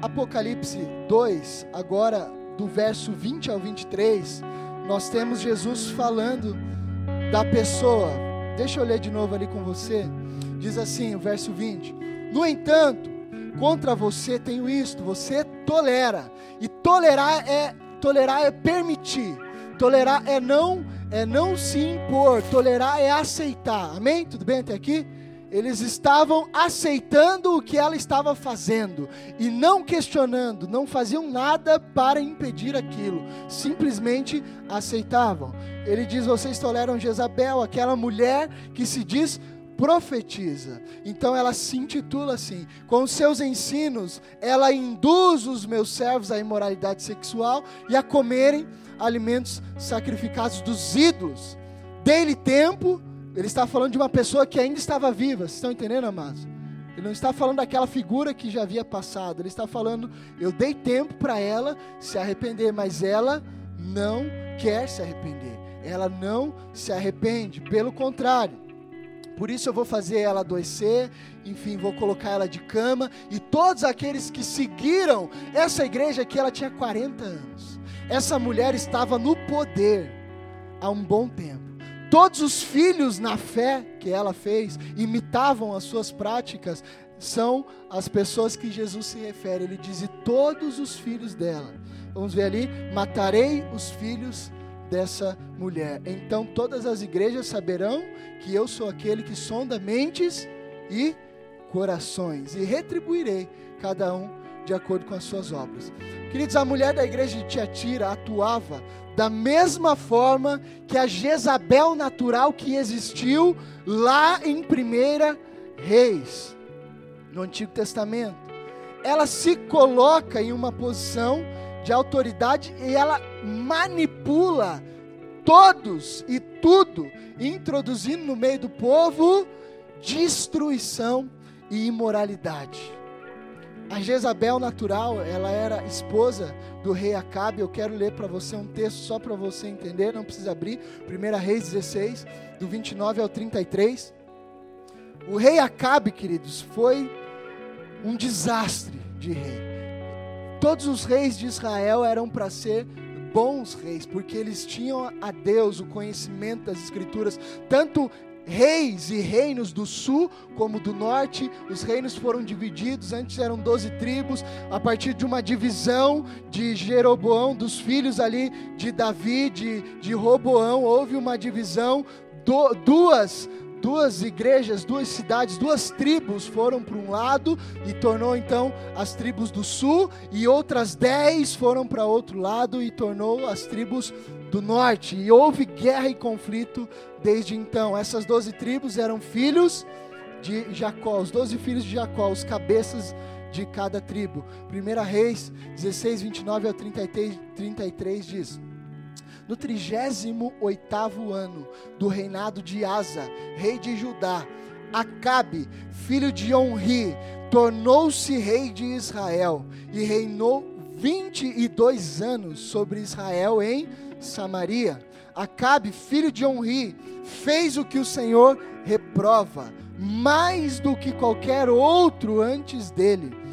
[0.03, 0.79] Apocalipse
[1.09, 4.43] 2, agora do verso 20 ao 23,
[4.87, 6.57] nós temos Jesus falando
[7.33, 8.11] da pessoa.
[8.57, 10.07] Deixa eu ler de novo ali com você.
[10.59, 11.95] Diz assim, o verso 20:
[12.33, 13.11] No entanto,
[13.59, 16.31] contra você tenho isto, você tolera.
[16.61, 19.37] E tolerar é tolerar é permitir.
[19.79, 23.97] Tolerar é não é não se impor, tolerar é aceitar.
[23.97, 24.25] Amém?
[24.25, 25.07] Tudo bem até aqui?
[25.51, 32.21] Eles estavam aceitando o que ela estava fazendo e não questionando, não faziam nada para
[32.21, 35.55] impedir aquilo, simplesmente aceitavam.
[35.87, 39.41] Ele diz: Vocês toleram Jezabel, aquela mulher que se diz
[39.77, 40.83] profetiza.
[41.05, 47.03] Então ela se intitula assim: Com seus ensinos, ela induz os meus servos à imoralidade
[47.03, 48.67] sexual e a comerem
[48.99, 51.57] alimentos sacrificados dos ídolos.
[52.03, 53.01] Dê-lhe tempo,
[53.35, 56.47] ele está falando de uma pessoa que ainda estava viva, vocês estão entendendo, amados?
[56.97, 59.43] Ele não está falando daquela figura que já havia passado.
[59.43, 60.11] Ele está falando,
[60.41, 63.43] eu dei tempo para ela se arrepender, mas ela
[63.79, 64.25] não
[64.59, 65.59] quer se arrepender.
[65.85, 67.61] Ela não se arrepende.
[67.61, 68.57] Pelo contrário,
[69.37, 71.11] por isso eu vou fazer ela adoecer,
[71.45, 73.11] enfim, vou colocar ela de cama.
[73.31, 77.79] E todos aqueles que seguiram essa igreja aqui, ela tinha 40 anos.
[78.09, 80.11] Essa mulher estava no poder
[80.81, 81.65] há um bom tempo.
[82.11, 86.83] Todos os filhos na fé que ela fez imitavam as suas práticas,
[87.19, 89.65] são as pessoas que Jesus se refere.
[89.65, 91.75] Ele diz: e todos os filhos dela.
[92.15, 94.51] Vamos ver ali: matarei os filhos
[94.91, 96.01] dessa mulher.
[96.05, 98.03] Então todas as igrejas saberão
[98.41, 100.49] que eu sou aquele que sonda mentes
[100.91, 101.15] e
[101.71, 103.49] corações e retribuirei
[103.81, 104.31] cada um
[104.65, 105.93] de acordo com as suas obras.
[106.31, 108.83] Queridos, a mulher da igreja de Tiatira atuava
[109.17, 115.37] da mesma forma que a Jezabel natural que existiu lá em 1
[115.77, 116.55] Reis,
[117.33, 118.37] no Antigo Testamento.
[119.03, 121.43] Ela se coloca em uma posição
[121.87, 124.83] de autoridade e ela manipula
[125.45, 129.47] todos e tudo, introduzindo no meio do povo
[130.03, 131.31] destruição
[131.71, 132.93] e imoralidade.
[133.89, 137.61] A Jezabel natural, ela era esposa do rei Acabe.
[137.61, 140.81] Eu quero ler para você um texto só para você entender, não precisa abrir.
[141.09, 142.27] 1 Reis 16,
[142.59, 144.13] do 29 ao 33.
[145.29, 147.09] O rei Acabe, queridos, foi
[148.05, 149.76] um desastre de rei.
[150.61, 152.87] Todos os reis de Israel eram para ser
[153.33, 157.39] bons reis, porque eles tinham a Deus, o conhecimento das Escrituras,
[157.69, 158.11] tanto
[158.47, 161.51] reis e reinos do sul como do norte.
[161.69, 167.55] Os reinos foram divididos, antes eram doze tribos, a partir de uma divisão de Jeroboão,
[167.55, 172.07] dos filhos ali de Davi, de, de Roboão, houve uma divisão,
[172.45, 178.73] do, duas duas igrejas, duas cidades, duas tribos foram para um lado e tornou então
[178.95, 184.13] as tribos do sul, e outras dez foram para outro lado e tornou as tribos
[184.51, 185.17] do norte.
[185.17, 186.89] E houve guerra e conflito
[187.23, 187.97] desde então.
[187.97, 189.87] Essas doze tribos eram filhos
[190.43, 193.15] de Jacó, os doze filhos de Jacó, os cabeças
[193.53, 194.45] de cada tribo.
[194.73, 198.66] 1 Reis 16, 29 ao 33, 33 diz
[199.49, 201.67] no 38 ano
[201.99, 203.23] do reinado de Asa,
[203.57, 204.47] rei de Judá,
[204.93, 207.15] Acabe, filho de Onri,
[207.51, 210.65] tornou-se rei de Israel e reinou
[210.97, 213.89] 22 anos sobre Israel em
[214.21, 214.99] Samaria.
[215.35, 222.41] Acabe, filho de Onri, fez o que o Senhor reprova, mais do que qualquer outro
[222.41, 223.46] antes dele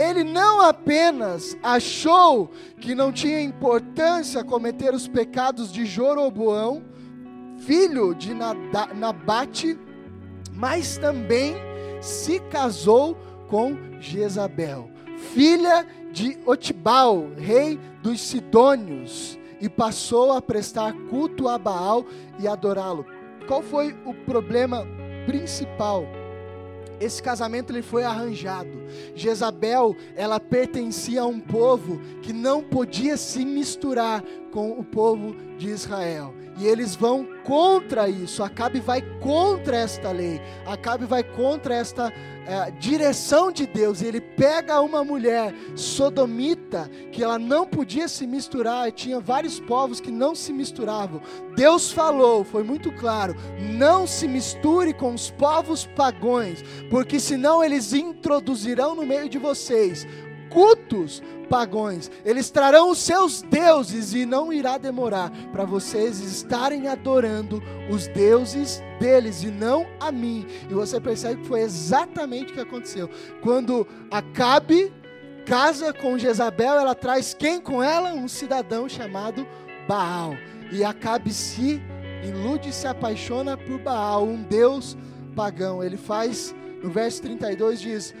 [0.00, 6.82] ele não apenas achou que não tinha importância cometer os pecados de Joroboão,
[7.58, 8.32] filho de
[8.94, 9.78] Nabate,
[10.54, 11.54] mas também
[12.00, 13.14] se casou
[13.46, 14.90] com Jezabel,
[15.34, 22.06] filha de Otibal, rei dos Sidônios, e passou a prestar culto a Baal
[22.38, 23.04] e adorá-lo.
[23.46, 24.86] Qual foi o problema
[25.26, 26.04] principal?
[27.00, 28.70] Esse casamento ele foi arranjado.
[29.14, 35.70] Jezabel, ela pertencia a um povo que não podia se misturar com o povo de
[35.70, 36.34] Israel.
[36.60, 38.42] E eles vão contra isso.
[38.42, 40.38] Acabe vai contra esta lei.
[40.66, 42.12] Acabe vai contra esta
[42.46, 44.02] é, direção de Deus.
[44.02, 48.88] E ele pega uma mulher sodomita que ela não podia se misturar.
[48.88, 51.22] E tinha vários povos que não se misturavam.
[51.56, 57.94] Deus falou, foi muito claro: não se misture com os povos pagões, porque senão eles
[57.94, 60.06] introduzirão no meio de vocês
[60.50, 62.10] cultos pagões.
[62.24, 68.82] Eles trarão os seus deuses e não irá demorar para vocês estarem adorando os deuses
[69.00, 70.46] deles e não a mim.
[70.68, 73.10] E você percebe que foi exatamente o que aconteceu.
[73.42, 74.92] Quando Acabe
[75.44, 78.12] casa com Jezabel, ela traz quem com ela?
[78.12, 79.46] Um cidadão chamado
[79.88, 80.34] Baal.
[80.70, 81.82] E Acabe se
[82.24, 84.96] ilude e se apaixona por Baal, um deus
[85.34, 85.82] pagão.
[85.82, 88.14] Ele faz, no verso 32 diz: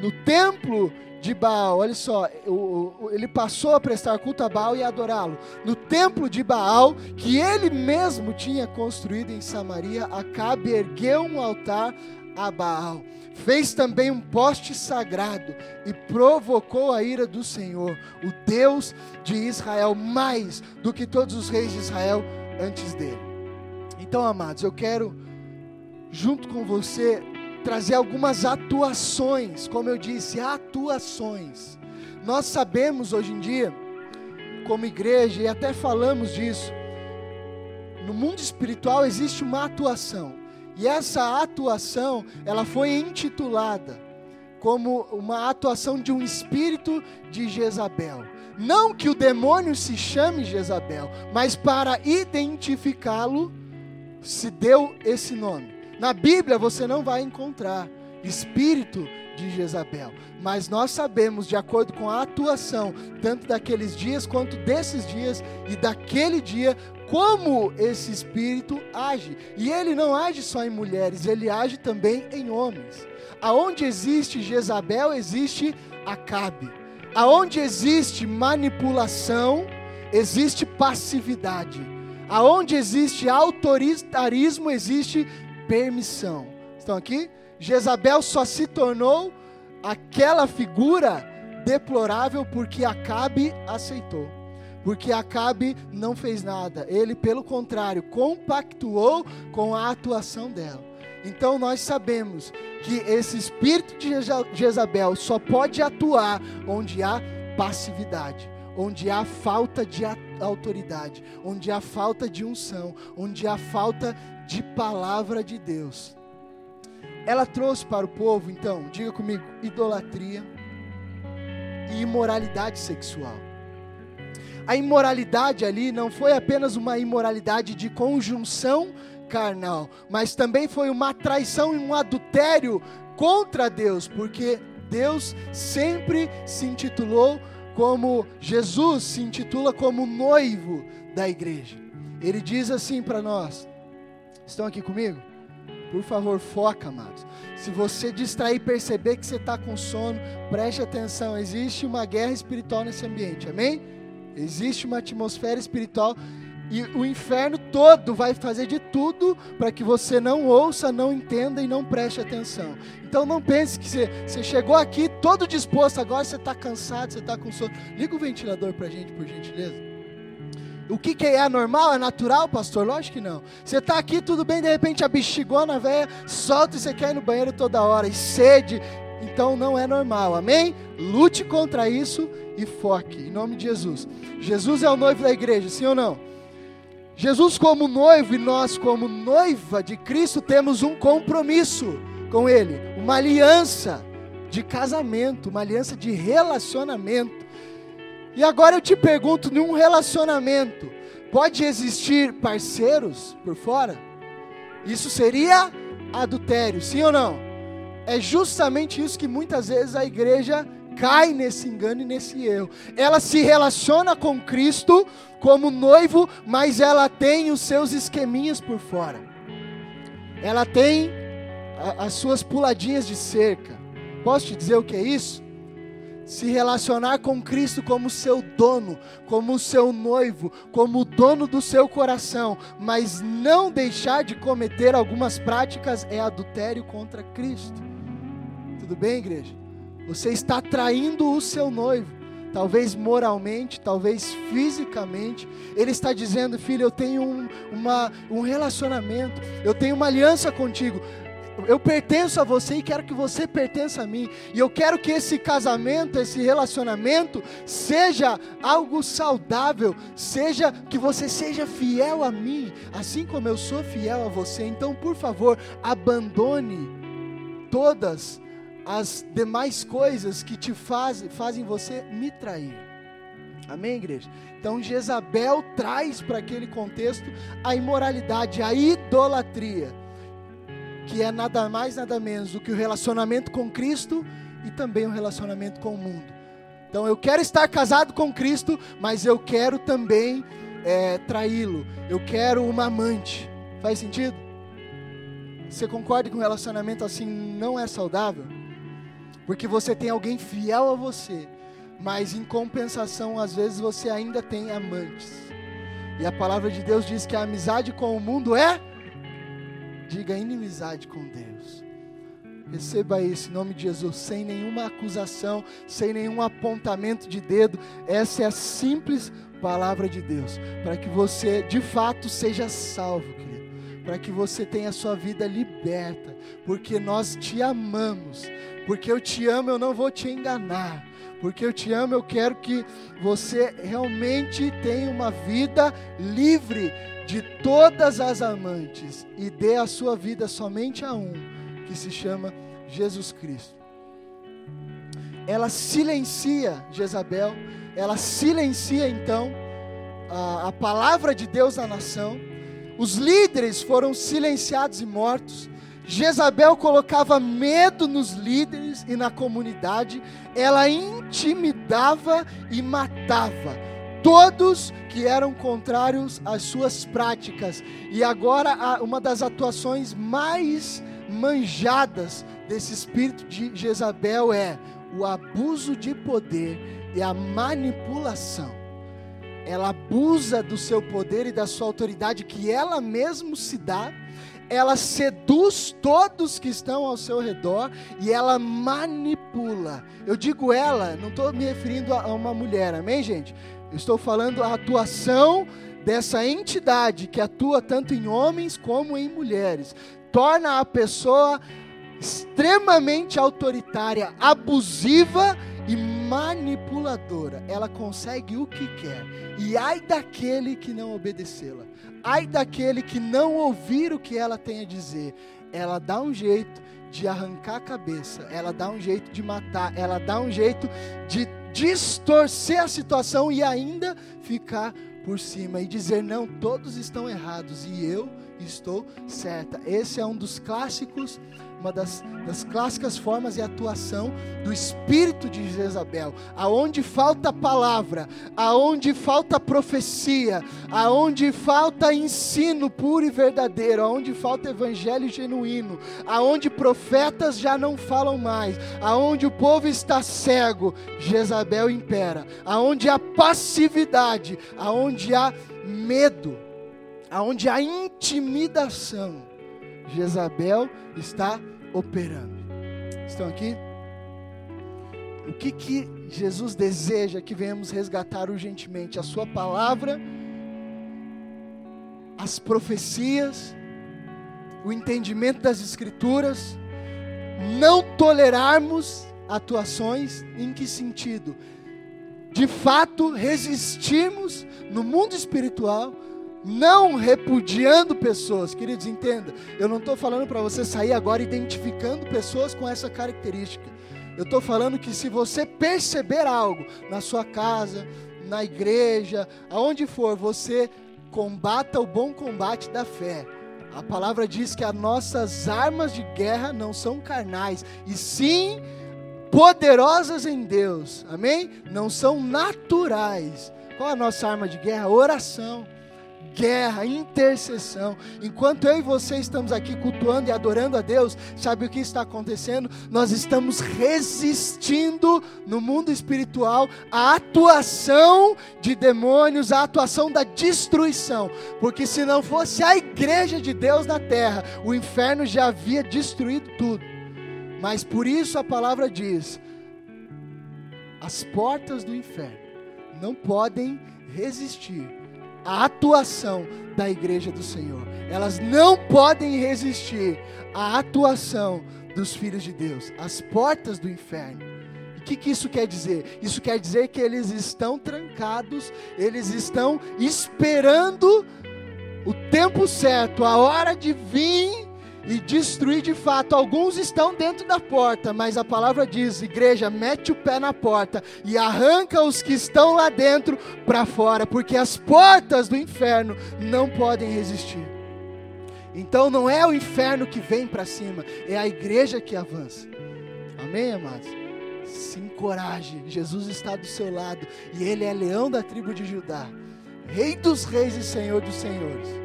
[0.00, 2.28] No templo de Baal, olha só,
[3.10, 5.38] ele passou a prestar culto a Baal e adorá-lo.
[5.64, 11.94] No templo de Baal, que ele mesmo tinha construído em Samaria, Acabe ergueu um altar
[12.36, 13.02] a Baal.
[13.34, 15.54] Fez também um poste sagrado
[15.86, 21.48] e provocou a ira do Senhor, o Deus de Israel, mais do que todos os
[21.48, 22.22] reis de Israel
[22.60, 23.18] antes dele.
[23.98, 25.14] Então, amados, eu quero,
[26.10, 27.22] junto com você,
[27.64, 31.78] trazer algumas atuações, como eu disse, atuações.
[32.24, 33.72] Nós sabemos hoje em dia,
[34.66, 36.72] como igreja, e até falamos disso,
[38.06, 40.34] no mundo espiritual existe uma atuação.
[40.76, 44.00] E essa atuação, ela foi intitulada
[44.60, 48.24] como uma atuação de um espírito de Jezabel.
[48.58, 53.52] Não que o demônio se chame Jezabel, mas para identificá-lo,
[54.20, 55.79] se deu esse nome.
[56.00, 57.86] Na Bíblia você não vai encontrar
[58.24, 60.10] espírito de Jezabel,
[60.40, 65.76] mas nós sabemos, de acordo com a atuação, tanto daqueles dias quanto desses dias e
[65.76, 66.74] daquele dia,
[67.10, 69.36] como esse espírito age.
[69.58, 73.06] E ele não age só em mulheres, ele age também em homens.
[73.42, 75.74] Aonde existe Jezabel, existe
[76.06, 76.70] Acabe.
[77.14, 79.66] Aonde existe manipulação,
[80.14, 81.80] existe passividade.
[82.26, 85.26] Aonde existe autoritarismo, existe
[85.70, 86.48] permissão.
[86.76, 87.30] Estão aqui?
[87.60, 89.32] Jezabel só se tornou
[89.84, 91.24] aquela figura
[91.64, 94.28] deplorável porque Acabe aceitou.
[94.82, 96.84] Porque Acabe não fez nada.
[96.88, 100.82] Ele, pelo contrário, compactuou com a atuação dela.
[101.24, 102.52] Então nós sabemos
[102.82, 104.10] que esse espírito de
[104.52, 107.20] Jezabel só pode atuar onde há
[107.56, 110.02] passividade, onde há falta de
[110.40, 114.16] autoridade, onde há falta de unção, onde há falta
[114.50, 116.16] de palavra de Deus.
[117.24, 120.42] Ela trouxe para o povo, então, diga comigo, idolatria
[121.92, 123.36] e imoralidade sexual.
[124.66, 128.92] A imoralidade ali não foi apenas uma imoralidade de conjunção
[129.28, 132.82] carnal, mas também foi uma traição e um adultério
[133.16, 134.58] contra Deus, porque
[134.90, 137.40] Deus sempre se intitulou
[137.76, 140.84] como Jesus se intitula como noivo
[141.14, 141.76] da igreja.
[142.20, 143.69] Ele diz assim para nós:
[144.50, 145.22] Estão aqui comigo?
[145.92, 147.24] Por favor, foca, amados.
[147.56, 150.18] Se você distrair perceber que você está com sono,
[150.50, 151.38] preste atenção.
[151.38, 153.80] Existe uma guerra espiritual nesse ambiente, amém?
[154.36, 156.16] Existe uma atmosfera espiritual
[156.68, 161.62] e o inferno todo vai fazer de tudo para que você não ouça, não entenda
[161.62, 162.76] e não preste atenção.
[163.04, 167.18] Então não pense que você, você chegou aqui todo disposto, agora você está cansado, você
[167.20, 167.72] está com sono.
[167.96, 169.89] Liga o ventilador para a gente, por gentileza.
[170.90, 171.94] O que, que é anormal?
[171.94, 172.86] É natural, pastor?
[172.86, 173.42] Lógico que não.
[173.64, 177.14] Você está aqui, tudo bem, de repente a bexigona velha solta e você quer ir
[177.14, 178.82] no banheiro toda hora, e sede.
[179.22, 180.74] Então não é normal, amém?
[180.98, 184.08] Lute contra isso e foque, em nome de Jesus.
[184.40, 186.18] Jesus é o noivo da igreja, sim ou não?
[187.14, 192.00] Jesus, como noivo, e nós, como noiva de Cristo, temos um compromisso
[192.30, 194.02] com Ele, uma aliança
[194.50, 197.46] de casamento, uma aliança de relacionamento.
[198.34, 200.90] E agora eu te pergunto: num relacionamento,
[201.30, 203.98] pode existir parceiros por fora?
[204.84, 205.70] Isso seria
[206.12, 207.38] adultério, sim ou não?
[208.06, 210.66] É justamente isso que muitas vezes a igreja
[210.96, 212.70] cai nesse engano e nesse erro.
[212.96, 215.06] Ela se relaciona com Cristo
[215.40, 219.20] como noivo, mas ela tem os seus esqueminhas por fora.
[220.42, 221.10] Ela tem
[221.78, 223.78] a, as suas puladinhas de cerca.
[224.24, 225.42] Posso te dizer o que é isso?
[226.30, 232.56] Se relacionar com Cristo como seu dono, como seu noivo, como dono do seu coração,
[232.78, 237.82] mas não deixar de cometer algumas práticas é adultério contra Cristo.
[238.78, 239.52] Tudo bem, igreja?
[240.06, 242.20] Você está traindo o seu noivo
[242.52, 245.48] talvez moralmente, talvez fisicamente.
[245.76, 251.00] Ele está dizendo, filho, eu tenho um, uma, um relacionamento, eu tenho uma aliança contigo.
[251.66, 254.28] Eu pertenço a você e quero que você pertença a mim.
[254.54, 261.66] E eu quero que esse casamento, esse relacionamento, seja algo saudável, seja que você seja
[261.66, 264.64] fiel a mim, assim como eu sou fiel a você.
[264.64, 266.88] Então, por favor, abandone
[267.70, 268.40] todas
[268.84, 272.74] as demais coisas que te faz, fazem você me trair.
[273.68, 274.28] Amém, igreja?
[274.58, 277.24] Então Jezabel traz para aquele contexto
[277.62, 279.92] a imoralidade, a idolatria,
[281.06, 284.24] que é nada mais, nada menos do que o relacionamento com Cristo
[284.64, 286.32] e também o relacionamento com o mundo.
[286.88, 290.44] Então eu quero estar casado com Cristo, mas eu quero também
[290.84, 291.86] é, traí-lo.
[292.08, 293.48] Eu quero uma amante.
[293.80, 294.36] Faz sentido?
[295.68, 298.44] Você concorda que um relacionamento assim não é saudável?
[299.46, 301.48] Porque você tem alguém fiel a você,
[302.00, 305.32] mas em compensação, às vezes você ainda tem amantes.
[306.18, 308.80] E a palavra de Deus diz que a amizade com o mundo é,
[310.10, 311.84] diga, inimizade com Deus.
[312.70, 317.78] Receba isso em nome de Jesus, sem nenhuma acusação, sem nenhum apontamento de dedo.
[318.06, 323.70] Essa é a simples palavra de Deus, para que você de fato seja salvo, querido.
[324.04, 328.48] Para que você tenha a sua vida liberta, porque nós te amamos
[328.90, 331.06] porque eu te amo, eu não vou te enganar.
[331.40, 332.84] Porque eu te amo, eu quero que
[333.22, 336.92] você realmente tenha uma vida livre
[337.30, 341.32] de todas as amantes e dê a sua vida somente a um,
[341.86, 342.52] que se chama
[342.88, 343.76] Jesus Cristo.
[345.46, 347.52] ela silencia Jezabel,
[347.94, 349.52] ela silencia então
[350.28, 352.36] a, a palavra de Deus na nação.
[352.98, 355.70] Os líderes foram silenciados e mortos.
[356.04, 360.20] Jezabel colocava medo nos líderes e na comunidade,
[360.56, 363.89] ela intimidava e matava
[364.22, 367.82] todos que eram contrários às suas práticas.
[368.10, 374.78] E agora, uma das atuações mais manjadas desse espírito de Jezabel é
[375.16, 376.78] o abuso de poder
[377.14, 378.70] e a manipulação.
[379.66, 384.12] Ela abusa do seu poder e da sua autoridade que ela mesma se dá
[384.70, 387.90] ela seduz todos que estão ao seu redor
[388.20, 390.04] e ela manipula.
[390.24, 393.52] Eu digo ela, não estou me referindo a uma mulher, amém, gente?
[393.92, 395.66] Estou falando a atuação
[396.04, 399.94] dessa entidade que atua tanto em homens como em mulheres.
[400.32, 401.60] Torna a pessoa
[402.20, 405.56] extremamente autoritária, abusiva
[405.88, 407.64] e manipuladora.
[407.66, 409.24] Ela consegue o que quer.
[409.58, 411.84] E ai daquele que não obedecê-la.
[412.22, 415.34] Ai daquele que não ouvir o que ela tem a dizer.
[415.72, 416.80] Ela dá um jeito
[417.10, 420.88] de arrancar a cabeça, ela dá um jeito de matar, ela dá um jeito
[421.26, 424.94] de distorcer a situação e ainda ficar
[425.24, 429.80] por cima e dizer: não, todos estão errados e eu estou certa.
[429.86, 431.40] Esse é um dos clássicos
[431.80, 434.30] uma das, das clássicas formas de atuação
[434.62, 436.34] do espírito de Jezabel.
[436.54, 445.28] Aonde falta palavra, aonde falta profecia, aonde falta ensino puro e verdadeiro, aonde falta evangelho
[445.28, 452.46] genuíno, aonde profetas já não falam mais, aonde o povo está cego, Jezabel impera.
[452.64, 455.52] Aonde há passividade, aonde há
[455.84, 456.56] medo,
[457.30, 459.49] aonde há intimidação,
[460.14, 461.60] Jezabel está
[461.92, 462.60] operando.
[463.26, 463.76] Estão aqui?
[465.48, 469.18] O que, que Jesus deseja que venhamos resgatar urgentemente?
[469.18, 470.20] A Sua palavra,
[472.38, 473.74] as profecias,
[474.84, 476.78] o entendimento das Escrituras,
[477.78, 481.56] não tolerarmos atuações, em que sentido?
[482.52, 486.14] De fato, resistirmos no mundo espiritual
[486.64, 489.52] não repudiando pessoas, queridos, entenda.
[489.78, 493.84] Eu não estou falando para você sair agora identificando pessoas com essa característica.
[494.36, 498.06] Eu estou falando que se você perceber algo na sua casa,
[498.46, 500.90] na igreja, aonde for, você
[501.30, 503.46] combata o bom combate da fé.
[503.94, 508.80] A palavra diz que as nossas armas de guerra não são carnais, e sim
[509.50, 511.26] poderosas em Deus.
[511.28, 511.82] Amém?
[511.90, 513.72] Não são naturais.
[513.96, 515.08] Qual a nossa arma de guerra?
[515.08, 515.86] Oração
[516.54, 518.16] guerra, intercessão.
[518.42, 522.22] Enquanto eu e você estamos aqui cultuando e adorando a Deus, sabe o que está
[522.22, 522.90] acontecendo?
[523.10, 531.50] Nós estamos resistindo no mundo espiritual à atuação de demônios, à atuação da destruição.
[531.80, 536.70] Porque se não fosse a igreja de Deus na terra, o inferno já havia destruído
[536.76, 537.04] tudo.
[537.80, 539.60] Mas por isso a palavra diz:
[541.20, 542.58] as portas do inferno
[543.20, 544.00] não podem
[544.34, 545.19] resistir
[545.64, 548.06] a atuação da igreja do Senhor.
[548.30, 550.38] Elas não podem resistir
[550.74, 551.82] à atuação
[552.14, 554.64] dos filhos de Deus, às portas do inferno.
[555.18, 556.38] O que, que isso quer dizer?
[556.42, 561.44] Isso quer dizer que eles estão trancados, eles estão esperando
[562.24, 564.89] o tempo certo, a hora de vir
[565.26, 566.54] e destruir de fato.
[566.54, 571.22] Alguns estão dentro da porta, mas a palavra diz: igreja, mete o pé na porta
[571.44, 576.88] e arranca os que estão lá dentro para fora, porque as portas do inferno não
[576.88, 577.86] podem resistir.
[578.94, 582.88] Então não é o inferno que vem para cima, é a igreja que avança.
[583.62, 584.28] Amém, amados?
[584.84, 589.46] Se encoraje, Jesus está do seu lado e ele é leão da tribo de Judá,
[590.08, 592.19] Rei dos reis e Senhor dos senhores.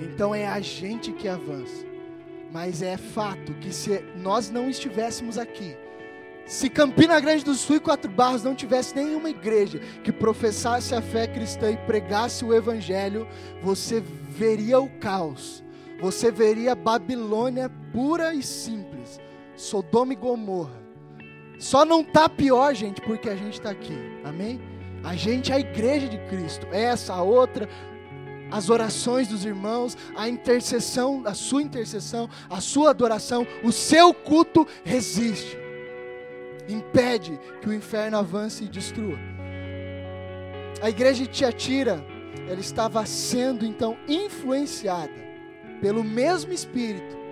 [0.00, 1.84] Então é a gente que avança.
[2.52, 5.76] Mas é fato que se nós não estivéssemos aqui,
[6.46, 11.02] se Campina Grande do Sul e Quatro Barros não tivesse nenhuma igreja que professasse a
[11.02, 13.26] fé cristã e pregasse o evangelho,
[13.60, 15.62] você veria o caos.
[16.00, 19.18] Você veria Babilônia pura e simples,
[19.56, 20.80] Sodoma e Gomorra.
[21.58, 23.98] Só não tá pior, gente, porque a gente está aqui.
[24.22, 24.60] Amém?
[25.02, 26.66] A gente é a igreja de Cristo.
[26.70, 27.68] Essa, a outra,
[28.50, 34.66] as orações dos irmãos, a intercessão, a sua intercessão, a sua adoração, o seu culto
[34.84, 35.58] resiste.
[36.68, 39.18] Impede que o inferno avance e destrua.
[40.82, 42.04] A igreja de Tiatira,
[42.48, 45.26] ela estava sendo então influenciada
[45.80, 47.25] pelo mesmo espírito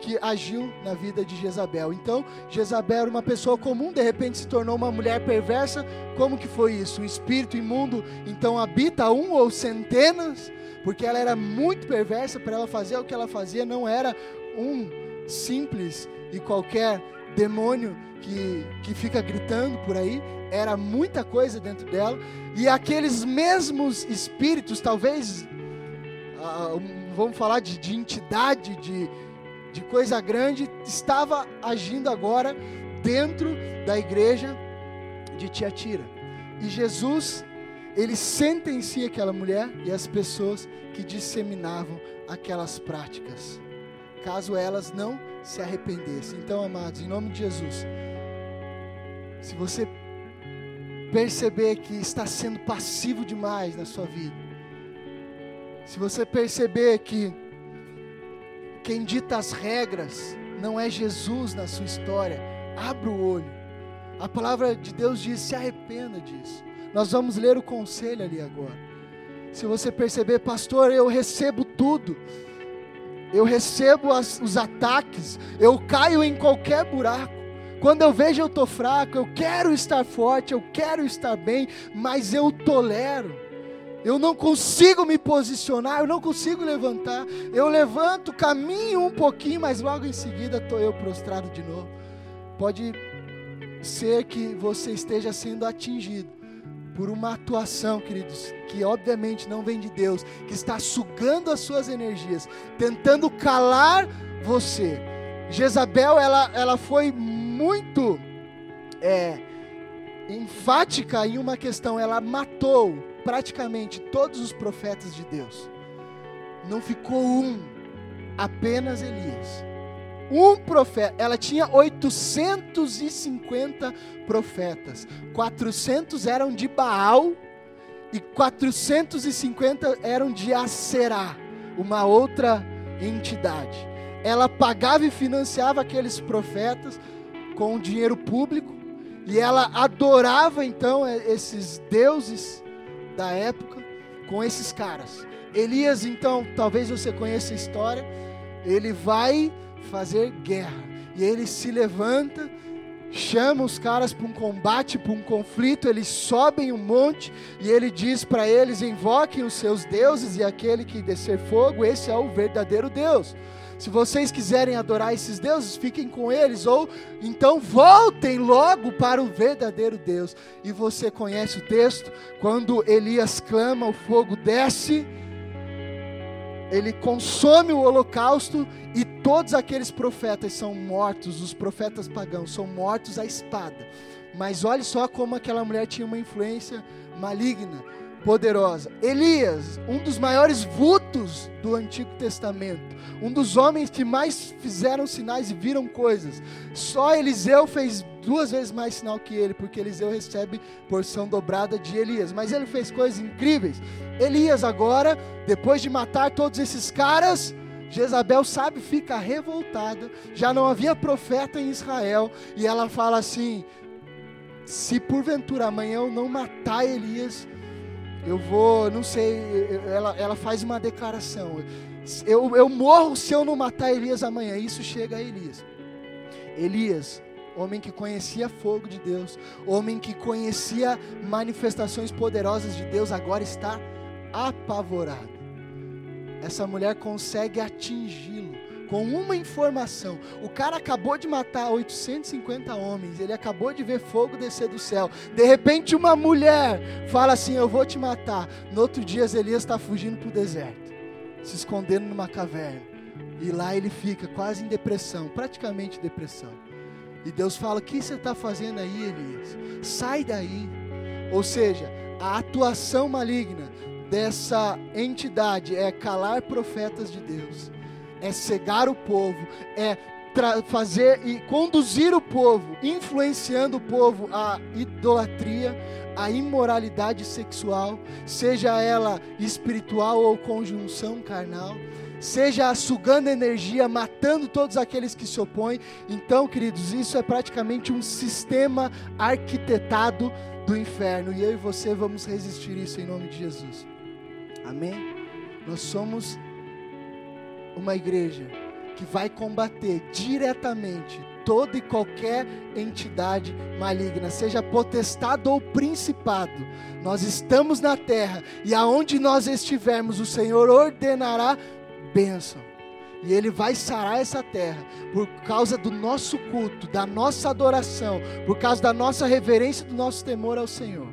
[0.00, 1.92] que agiu na vida de Jezabel.
[1.92, 5.84] Então, Jezabel era uma pessoa comum, de repente se tornou uma mulher perversa.
[6.16, 7.00] Como que foi isso?
[7.00, 10.52] Um espírito imundo então habita um ou centenas,
[10.84, 14.14] porque ela era muito perversa para ela fazer o que ela fazia, não era
[14.56, 14.88] um
[15.26, 17.02] simples e qualquer
[17.36, 22.18] demônio que, que fica gritando por aí, era muita coisa dentro dela,
[22.56, 25.46] e aqueles mesmos espíritos, talvez,
[26.42, 26.70] ah,
[27.14, 29.08] vamos falar de, de entidade, de,
[29.76, 32.56] de coisa grande, estava agindo agora
[33.02, 33.54] dentro
[33.84, 34.56] da igreja
[35.36, 36.02] de Tiatira.
[36.62, 37.44] E Jesus,
[37.94, 43.60] ele sentencia aquela mulher e as pessoas que disseminavam aquelas práticas,
[44.24, 46.38] caso elas não se arrependessem.
[46.38, 47.86] Então, amados, em nome de Jesus,
[49.42, 49.86] se você
[51.12, 54.34] perceber que está sendo passivo demais na sua vida,
[55.84, 57.30] se você perceber que
[58.86, 62.40] quem dita as regras não é Jesus na sua história,
[62.76, 63.50] abra o olho.
[64.20, 66.64] A palavra de Deus diz: se arrependa disso.
[66.94, 68.78] Nós vamos ler o conselho ali agora.
[69.52, 72.16] Se você perceber, pastor, eu recebo tudo,
[73.34, 77.34] eu recebo as, os ataques, eu caio em qualquer buraco.
[77.80, 82.32] Quando eu vejo eu estou fraco, eu quero estar forte, eu quero estar bem, mas
[82.32, 83.45] eu tolero.
[84.06, 87.26] Eu não consigo me posicionar, eu não consigo levantar.
[87.52, 91.88] Eu levanto, caminho um pouquinho, mas logo em seguida estou eu prostrado de novo.
[92.56, 92.92] Pode
[93.82, 96.28] ser que você esteja sendo atingido
[96.94, 101.88] por uma atuação, queridos, que obviamente não vem de Deus, que está sugando as suas
[101.88, 102.48] energias,
[102.78, 104.06] tentando calar
[104.44, 105.00] você.
[105.50, 108.20] Jezabel, ela, ela foi muito
[109.02, 109.40] é,
[110.28, 115.68] enfática em uma questão, ela matou praticamente todos os profetas de Deus.
[116.68, 117.58] Não ficou um,
[118.38, 119.64] apenas Elias.
[120.30, 123.92] Um profeta, ela tinha 850
[124.28, 125.08] profetas.
[125.34, 127.32] 400 eram de Baal
[128.12, 131.36] e 450 eram de Aserá,
[131.76, 132.64] uma outra
[133.00, 133.76] entidade.
[134.22, 137.00] Ela pagava e financiava aqueles profetas
[137.56, 138.72] com dinheiro público
[139.26, 142.64] e ela adorava então esses deuses
[143.16, 143.82] da época
[144.28, 145.26] com esses caras.
[145.54, 148.04] Elias, então, talvez você conheça a história,
[148.64, 149.52] ele vai
[149.90, 150.84] fazer guerra.
[151.16, 152.50] E ele se levanta,
[153.10, 155.88] chama os caras para um combate, para um conflito.
[155.88, 160.84] Eles sobem um monte e ele diz para eles: invoquem os seus deuses e aquele
[160.84, 163.34] que descer fogo, esse é o verdadeiro Deus.
[163.78, 166.88] Se vocês quiserem adorar esses deuses, fiquem com eles, ou
[167.20, 170.34] então voltem logo para o verdadeiro Deus.
[170.64, 172.10] E você conhece o texto?
[172.40, 175.06] Quando Elias clama, o fogo desce
[176.70, 183.18] ele consome o holocausto e todos aqueles profetas são mortos, os profetas pagãos são mortos
[183.18, 183.86] à espada.
[184.34, 186.84] Mas olhe só como aquela mulher tinha uma influência
[187.18, 187.82] maligna,
[188.26, 188.90] poderosa.
[189.00, 195.52] Elias, um dos maiores vultos do Antigo Testamento, um dos homens que mais fizeram sinais
[195.52, 196.42] e viram coisas.
[196.74, 201.96] Só Eliseu fez duas vezes mais sinal que ele, porque Eliseu recebe porção dobrada de
[201.96, 202.32] Elias.
[202.32, 203.80] Mas ele fez coisas incríveis.
[204.18, 205.16] Elias agora,
[205.46, 207.54] depois de matar todos esses caras,
[207.88, 210.10] Jezabel sabe, fica revoltada.
[210.34, 212.32] Já não havia profeta em Israel.
[212.56, 213.64] E ela fala assim:
[214.64, 217.46] se porventura amanhã eu não matar Elias,
[218.26, 219.40] eu vou, não sei,
[219.86, 221.62] ela, ela faz uma declaração.
[222.26, 224.56] Eu, eu morro se eu não matar Elias amanhã.
[224.56, 225.64] Isso chega a Elias.
[226.56, 227.22] Elias,
[227.56, 233.78] homem que conhecia fogo de Deus, homem que conhecia manifestações poderosas de Deus, agora está
[234.32, 235.36] apavorado.
[236.42, 240.18] Essa mulher consegue atingi-lo com uma informação.
[240.42, 245.10] O cara acabou de matar 850 homens, ele acabou de ver fogo descer do céu.
[245.34, 248.48] De repente, uma mulher fala assim: Eu vou te matar.
[248.72, 250.92] No outro dia, Elias está fugindo para o deserto,
[251.42, 252.82] se escondendo numa caverna.
[253.40, 256.52] E lá ele fica quase em depressão, praticamente depressão.
[257.24, 259.58] E Deus fala: O que você está fazendo aí, Elias?
[259.82, 260.68] Sai daí.
[261.32, 263.68] Ou seja, a atuação maligna
[264.08, 267.70] dessa entidade é calar profetas de Deus,
[268.20, 269.46] é cegar o povo,
[269.76, 269.96] é
[270.66, 275.74] fazer e conduzir o povo, influenciando o povo à idolatria,
[276.14, 281.74] à imoralidade sexual, seja ela espiritual ou conjunção carnal
[282.20, 285.78] seja sugando energia, matando todos aqueles que se opõem.
[286.08, 290.32] Então, queridos, isso é praticamente um sistema arquitetado
[290.66, 291.32] do inferno.
[291.32, 293.86] E eu e você vamos resistir isso em nome de Jesus.
[294.64, 294.94] Amém?
[295.66, 296.38] Nós somos
[297.76, 298.46] uma igreja
[298.96, 306.66] que vai combater diretamente toda e qualquer entidade maligna, seja potestade ou principado.
[307.02, 311.56] Nós estamos na terra e aonde nós estivermos, o Senhor ordenará
[312.12, 312.60] bênção.
[313.22, 318.58] E Ele vai sarar essa terra por causa do nosso culto, da nossa adoração, por
[318.58, 321.06] causa da nossa reverência, do nosso temor ao Senhor,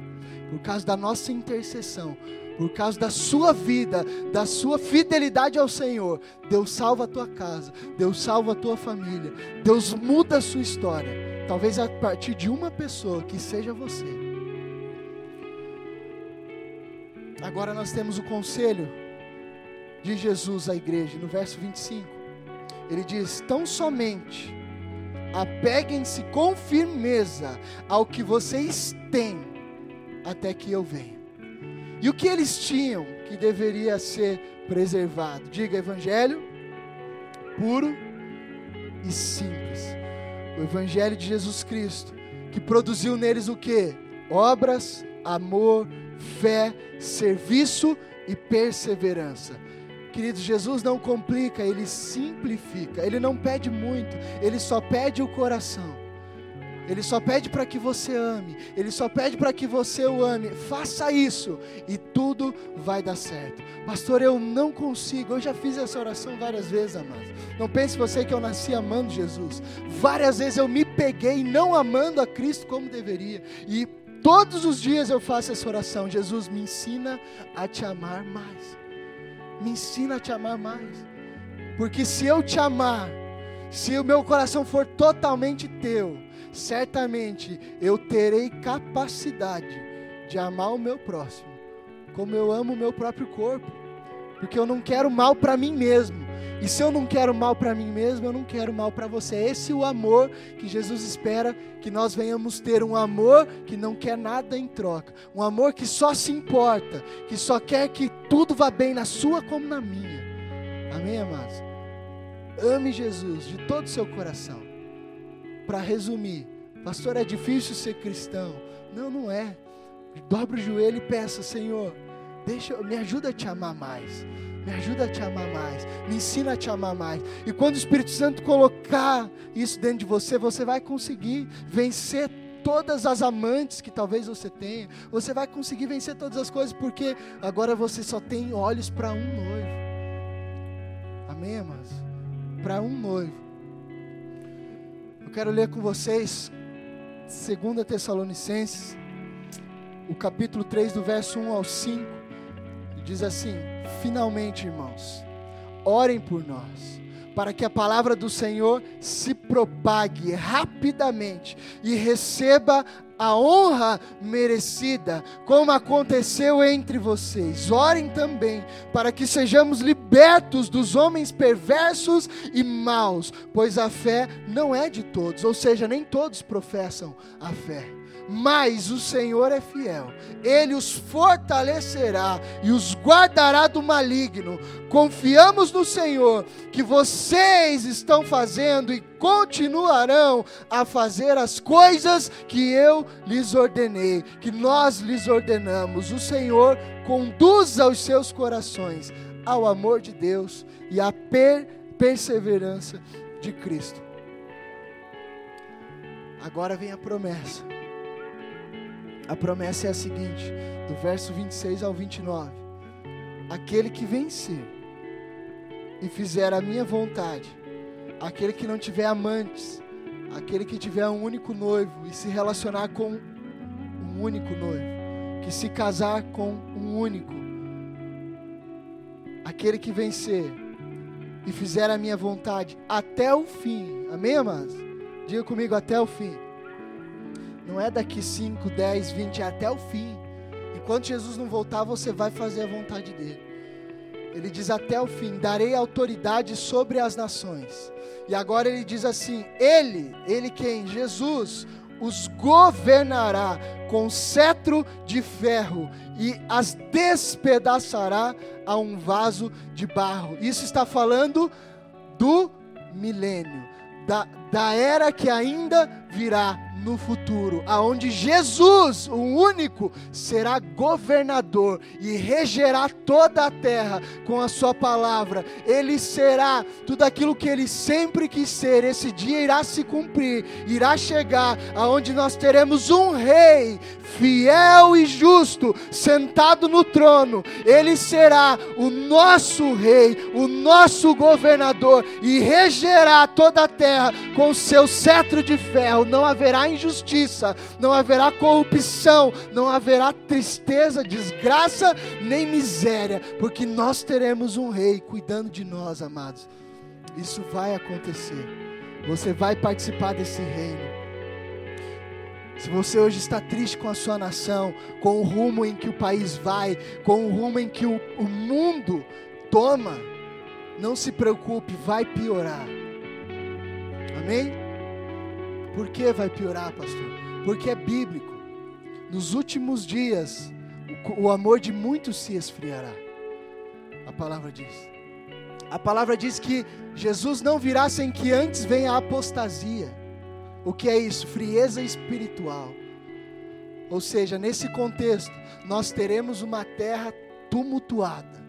[0.49, 2.17] por causa da nossa intercessão,
[2.57, 6.19] por causa da sua vida, da sua fidelidade ao Senhor.
[6.49, 9.33] Deus salva a tua casa, Deus salva a tua família,
[9.63, 11.45] Deus muda a sua história.
[11.47, 14.05] Talvez a partir de uma pessoa que seja você.
[17.41, 18.87] Agora nós temos o conselho
[20.01, 22.07] de Jesus à igreja, no verso 25.
[22.89, 24.53] Ele diz: Tão somente
[25.33, 29.37] apeguem-se com firmeza ao que vocês têm,
[30.23, 31.22] até que eu venha.
[32.03, 34.37] E o que eles tinham que deveria ser
[34.67, 35.49] preservado?
[35.49, 36.43] Diga evangelho
[37.57, 37.95] puro
[39.07, 39.85] e simples.
[40.59, 42.13] O evangelho de Jesus Cristo,
[42.51, 43.95] que produziu neles o que?
[44.29, 45.87] Obras, amor,
[46.41, 47.97] fé, serviço
[48.27, 49.53] e perseverança.
[50.11, 53.01] Queridos, Jesus não complica, ele simplifica.
[53.05, 56.02] Ele não pede muito, ele só pede o coração.
[56.87, 60.49] Ele só pede para que você ame, ele só pede para que você o ame.
[60.49, 63.63] Faça isso e tudo vai dar certo.
[63.85, 65.33] Pastor, eu não consigo.
[65.33, 67.29] Eu já fiz essa oração várias vezes, amados.
[67.57, 69.61] Não pense você que eu nasci amando Jesus.
[69.99, 73.41] Várias vezes eu me peguei não amando a Cristo como deveria.
[73.67, 73.85] E
[74.21, 76.09] todos os dias eu faço essa oração.
[76.09, 77.19] Jesus, me ensina
[77.55, 78.83] a te amar mais
[79.63, 81.05] me ensina a te amar mais.
[81.77, 83.09] Porque se eu te amar,
[83.71, 86.17] se o meu coração for totalmente teu,
[86.53, 89.81] certamente eu terei capacidade
[90.29, 91.49] de amar o meu próximo,
[92.13, 93.71] como eu amo o meu próprio corpo.
[94.39, 96.17] Porque eu não quero mal para mim mesmo.
[96.61, 99.35] E se eu não quero mal para mim mesmo, eu não quero mal para você.
[99.35, 103.95] Esse é o amor que Jesus espera que nós venhamos ter um amor que não
[103.95, 108.53] quer nada em troca, um amor que só se importa, que só quer que tudo
[108.53, 110.21] vá bem na sua como na minha.
[110.93, 111.55] Amém, amados.
[112.61, 114.72] Ame Jesus de todo o seu coração.
[115.65, 116.47] Para resumir,
[116.83, 118.53] pastor, é difícil ser cristão.
[118.95, 119.55] Não, não é.
[120.29, 121.93] Dobre o joelho e peça, Senhor,
[122.45, 124.25] deixa, me ajuda a te amar mais.
[124.65, 125.85] Me ajuda a te amar mais.
[126.07, 127.21] Me ensina a te amar mais.
[127.45, 132.29] E quando o Espírito Santo colocar isso dentro de você, você vai conseguir vencer
[132.63, 134.87] todas as amantes que talvez você tenha.
[135.11, 139.35] Você vai conseguir vencer todas as coisas, porque agora você só tem olhos para um
[139.35, 139.67] noivo.
[141.27, 141.91] Amém, amados?
[142.63, 143.42] Para um noivo.
[145.33, 146.51] Quero ler com vocês
[147.23, 148.95] 2 Tessalonicenses,
[150.07, 152.05] o capítulo 3, do verso 1 ao 5.
[153.03, 153.55] Diz assim:
[154.03, 155.23] finalmente, irmãos,
[155.83, 157.01] orem por nós,
[157.35, 162.85] para que a palavra do Senhor se propague rapidamente e receba
[163.17, 167.71] a honra merecida, como aconteceu entre vocês.
[167.71, 174.75] Orem também para que sejamos libertos dos homens perversos e maus, pois a fé não
[174.75, 180.07] é de todos, ou seja, nem todos professam a fé mas o Senhor é fiel.
[180.43, 184.59] Ele os fortalecerá e os guardará do maligno.
[184.89, 193.05] Confiamos no Senhor que vocês estão fazendo e continuarão a fazer as coisas que eu
[193.25, 196.11] lhes ordenei, que nós lhes ordenamos.
[196.11, 199.11] O Senhor conduza os seus corações
[199.45, 201.65] ao amor de Deus e à per
[201.97, 202.99] perseverança
[203.41, 204.01] de Cristo.
[206.41, 207.63] Agora vem a promessa
[209.27, 210.51] a promessa é a seguinte,
[210.87, 212.51] do verso 26 ao 29.
[213.49, 214.63] Aquele que vencer
[216.01, 217.49] e fizer a minha vontade,
[218.19, 219.81] aquele que não tiver amantes,
[220.35, 223.19] aquele que tiver um único noivo e se relacionar com
[224.15, 224.83] um único noivo,
[225.43, 227.33] que se casar com um único,
[229.45, 230.51] aquele que vencer
[231.45, 234.73] e fizer a minha vontade até o fim, amém, amados?
[235.27, 236.42] Diga comigo até o fim.
[237.65, 240.17] Não é daqui 5, 10, 20, é até o fim.
[240.75, 243.39] Enquanto Jesus não voltar, você vai fazer a vontade dele.
[244.33, 247.91] Ele diz até o fim: darei autoridade sobre as nações.
[248.27, 250.87] E agora ele diz assim: Ele, ele quem?
[250.87, 251.67] Jesus,
[252.01, 253.57] os governará
[253.89, 255.89] com cetro de ferro
[256.19, 258.35] e as despedaçará
[258.65, 260.37] a um vaso de barro.
[260.41, 261.51] Isso está falando
[262.17, 262.51] do
[262.93, 263.63] milênio,
[264.07, 272.17] da, da era que ainda virá no futuro, aonde Jesus, o único, será governador e
[272.17, 275.45] regerá toda a terra com a sua palavra.
[275.65, 278.83] Ele será tudo aquilo que ele sempre quis ser.
[278.83, 283.79] Esse dia irá se cumprir, irá chegar aonde nós teremos um rei
[284.17, 287.43] fiel e justo sentado no trono.
[287.65, 294.87] Ele será o nosso rei, o nosso governador e regerá toda a terra com seu
[294.87, 296.05] cetro de ferro.
[296.05, 304.57] Não haverá injustiça, não haverá corrupção, não haverá tristeza, desgraça nem miséria, porque nós teremos
[304.57, 306.47] um rei cuidando de nós, amados.
[307.17, 308.45] Isso vai acontecer.
[309.07, 311.03] Você vai participar desse reino.
[312.57, 315.93] Se você hoje está triste com a sua nação, com o rumo em que o
[315.93, 319.03] país vai, com o rumo em que o, o mundo
[319.51, 319.99] toma,
[320.79, 322.65] não se preocupe, vai piorar.
[324.17, 324.62] Amém?
[325.75, 327.09] Por que vai piorar, pastor?
[327.45, 328.33] Porque é bíblico.
[329.11, 330.51] Nos últimos dias,
[331.17, 332.93] o, o amor de muitos se esfriará.
[334.05, 334.89] A palavra diz.
[335.69, 339.91] A palavra diz que Jesus não virá sem que antes venha a apostasia.
[340.63, 341.25] O que é isso?
[341.27, 342.69] Frieza espiritual.
[343.89, 345.31] Ou seja, nesse contexto,
[345.65, 347.13] nós teremos uma terra
[347.49, 348.43] tumultuada.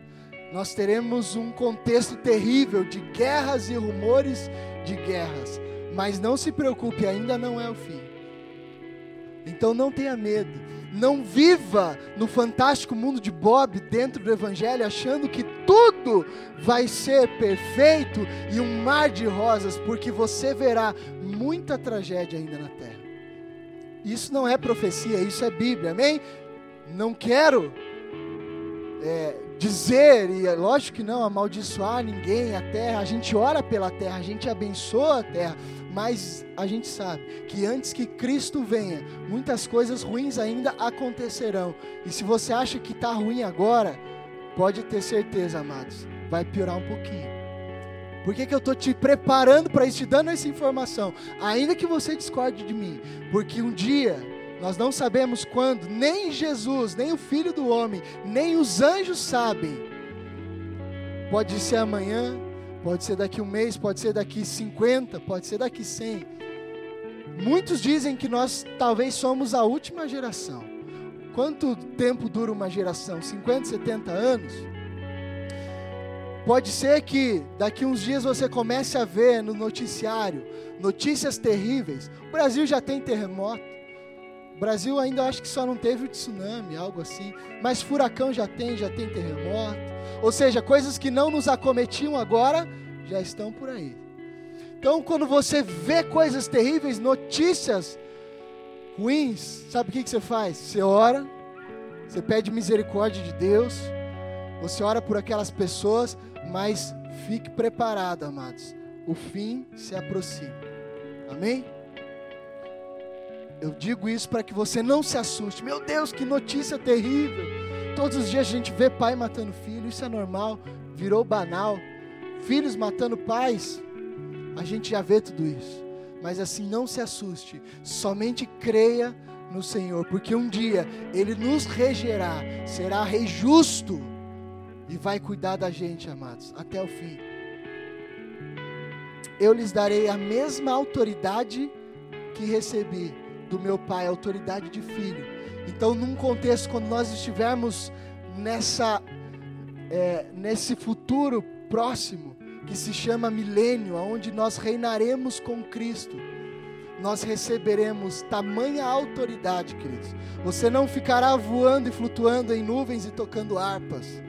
[0.52, 4.50] Nós teremos um contexto terrível de guerras e rumores
[4.84, 5.60] de guerras.
[5.94, 8.00] Mas não se preocupe, ainda não é o fim.
[9.46, 10.74] Então não tenha medo.
[10.92, 16.24] Não viva no fantástico mundo de Bob dentro do Evangelho achando que tudo
[16.60, 18.20] vai ser perfeito
[18.52, 23.04] e um mar de rosas, porque você verá muita tragédia ainda na terra.
[24.04, 26.20] Isso não é profecia, isso é Bíblia, amém?
[26.88, 27.72] Não quero
[29.02, 33.90] é, dizer, e é lógico que não, amaldiçoar ninguém, a terra, a gente ora pela
[33.90, 35.56] terra, a gente abençoa a terra,
[35.92, 41.74] mas a gente sabe que antes que Cristo venha, muitas coisas ruins ainda acontecerão.
[42.04, 43.98] E se você acha que está ruim agora,
[44.56, 47.32] pode ter certeza, amados, vai piorar um pouquinho.
[48.24, 51.12] Por que, que eu estou te preparando para isso, te dando essa informação?
[51.40, 52.98] Ainda que você discorde de mim,
[53.30, 54.16] porque um dia,
[54.64, 59.78] nós não sabemos quando, nem Jesus, nem o Filho do Homem, nem os anjos sabem.
[61.30, 62.38] Pode ser amanhã,
[62.84, 66.26] Pode ser daqui um mês, pode ser daqui 50, pode ser daqui 100.
[67.42, 70.62] Muitos dizem que nós talvez somos a última geração.
[71.34, 73.22] Quanto tempo dura uma geração?
[73.22, 74.52] 50, 70 anos?
[76.44, 80.44] Pode ser que daqui uns dias você comece a ver no noticiário
[80.78, 82.10] notícias terríveis.
[82.28, 83.73] O Brasil já tem terremoto.
[84.54, 87.34] O Brasil ainda acho que só não teve o tsunami, algo assim.
[87.60, 89.78] Mas furacão já tem, já tem terremoto.
[90.22, 92.68] Ou seja, coisas que não nos acometiam agora
[93.06, 93.96] já estão por aí.
[94.78, 97.98] Então, quando você vê coisas terríveis, notícias
[98.96, 100.56] ruins, sabe o que, que você faz?
[100.56, 101.26] Você ora,
[102.06, 103.80] você pede misericórdia de Deus,
[104.60, 106.16] você ora por aquelas pessoas,
[106.50, 106.94] mas
[107.26, 108.74] fique preparado, amados.
[109.06, 110.54] O fim se aproxima.
[111.28, 111.64] Amém?
[113.60, 115.64] Eu digo isso para que você não se assuste.
[115.64, 117.44] Meu Deus, que notícia terrível!
[117.96, 120.58] Todos os dias a gente vê pai matando filho, isso é normal,
[120.94, 121.78] virou banal.
[122.42, 123.82] Filhos matando pais,
[124.56, 125.82] a gente já vê tudo isso.
[126.22, 129.14] Mas assim, não se assuste, somente creia
[129.50, 134.00] no Senhor, porque um dia Ele nos regerá, será rei justo
[134.88, 137.18] e vai cuidar da gente, amados, até o fim.
[139.40, 141.70] Eu lhes darei a mesma autoridade
[142.34, 143.14] que recebi
[143.56, 145.34] do meu Pai, autoridade de filho
[145.66, 147.92] então, num contexto, quando nós estivermos
[148.36, 149.02] nessa,
[149.90, 152.36] é, nesse futuro próximo,
[152.66, 156.16] que se chama milênio, onde nós reinaremos com Cristo,
[157.00, 160.14] nós receberemos tamanha autoridade, queridos.
[160.44, 164.22] Você não ficará voando e flutuando em nuvens e tocando harpas,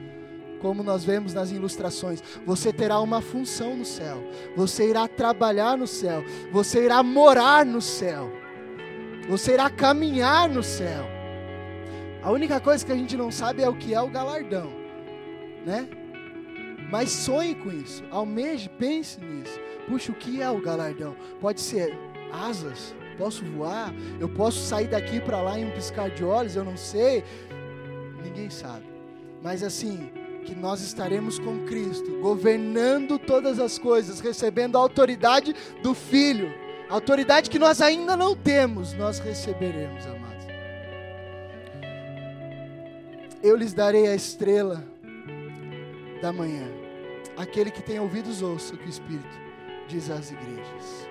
[0.60, 2.22] como nós vemos nas ilustrações.
[2.44, 4.22] Você terá uma função no céu,
[4.54, 6.22] você irá trabalhar no céu,
[6.52, 8.30] você irá morar no céu,
[9.28, 11.04] você irá caminhar no céu.
[12.22, 14.70] A única coisa que a gente não sabe é o que é o galardão,
[15.64, 15.88] né?
[16.90, 19.58] Mas sonhe com isso, almeje, pense nisso.
[19.88, 21.16] Puxa, o que é o galardão?
[21.40, 21.96] Pode ser
[22.32, 26.64] asas, posso voar, eu posso sair daqui para lá em um piscar de olhos, eu
[26.64, 27.24] não sei.
[28.22, 28.84] Ninguém sabe.
[29.42, 30.10] Mas assim,
[30.44, 36.52] que nós estaremos com Cristo, governando todas as coisas, recebendo a autoridade do Filho,
[36.88, 40.46] Autoridade que nós ainda não temos, nós receberemos, amados.
[43.42, 44.84] Eu lhes darei a estrela
[46.22, 46.66] da manhã.
[47.36, 49.38] Aquele que tem ouvidos, ouça o que o Espírito
[49.88, 51.08] diz às igrejas.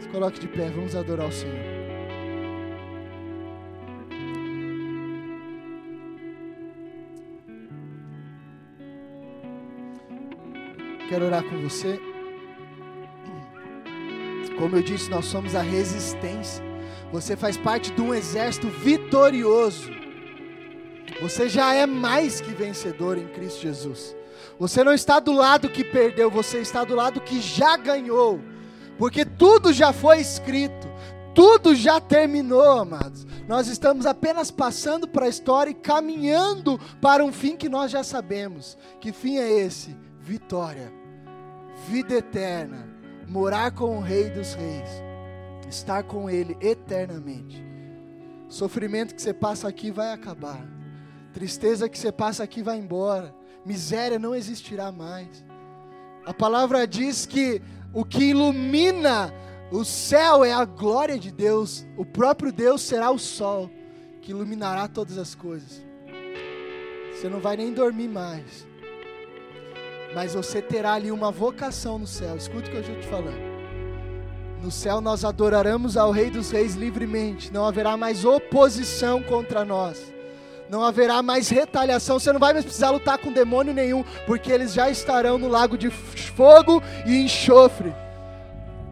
[0.00, 1.56] Se coloque de pé, vamos adorar o Senhor.
[11.08, 11.98] Quero orar com você.
[14.58, 16.64] Como eu disse, nós somos a resistência.
[17.12, 19.90] Você faz parte de um exército vitorioso.
[21.20, 24.16] Você já é mais que vencedor em Cristo Jesus.
[24.58, 28.40] Você não está do lado que perdeu, você está do lado que já ganhou.
[28.98, 30.88] Porque tudo já foi escrito,
[31.34, 33.26] tudo já terminou, amados.
[33.46, 38.02] Nós estamos apenas passando para a história e caminhando para um fim que nós já
[38.02, 38.76] sabemos.
[39.00, 39.96] Que fim é esse?
[40.20, 40.92] Vitória,
[41.88, 42.87] vida eterna,
[43.28, 44.88] morar com o Rei dos Reis,
[45.68, 47.62] estar com Ele eternamente.
[48.48, 50.66] Sofrimento que você passa aqui vai acabar,
[51.32, 55.44] tristeza que você passa aqui vai embora, miséria não existirá mais.
[56.24, 57.60] A palavra diz que
[57.92, 59.32] o que ilumina
[59.70, 63.70] o céu é a glória de Deus, o próprio Deus será o sol
[64.22, 65.82] que iluminará todas as coisas.
[67.12, 68.67] Você não vai nem dormir mais,
[70.14, 72.36] mas você terá ali uma vocação no céu.
[72.36, 73.48] Escute o que eu estou te falando.
[74.62, 80.12] No céu nós adoraremos ao Rei dos Reis livremente, não haverá mais oposição contra nós
[80.68, 84.72] não haverá mais retaliação, você não vai mais precisar lutar com demônio nenhum, porque eles
[84.72, 87.94] já estarão no lago de fogo e enxofre.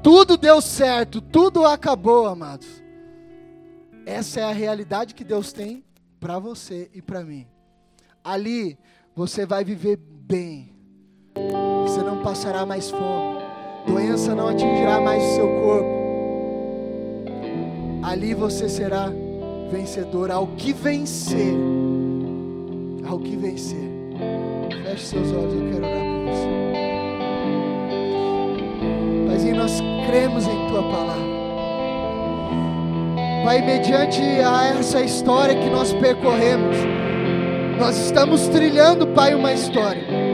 [0.02, 2.82] Tudo deu certo, tudo acabou, amados.
[4.04, 5.84] Essa é a realidade que Deus tem
[6.20, 7.46] para você e para mim.
[8.22, 8.78] Ali
[9.14, 10.75] você vai viver bem.
[11.82, 13.36] Você não passará mais fome.
[13.86, 15.96] Doença não atingirá mais o seu corpo.
[18.02, 19.12] Ali você será
[19.70, 21.54] vencedor, ao que vencer,
[23.08, 23.90] ao que vencer.
[24.84, 26.48] Feche seus olhos, eu quero orar por você.
[29.26, 31.36] Paizinho, nós cremos em Tua palavra.
[33.44, 36.76] Pai, mediante a essa história que nós percorremos,
[37.78, 40.25] nós estamos trilhando, Pai, uma história.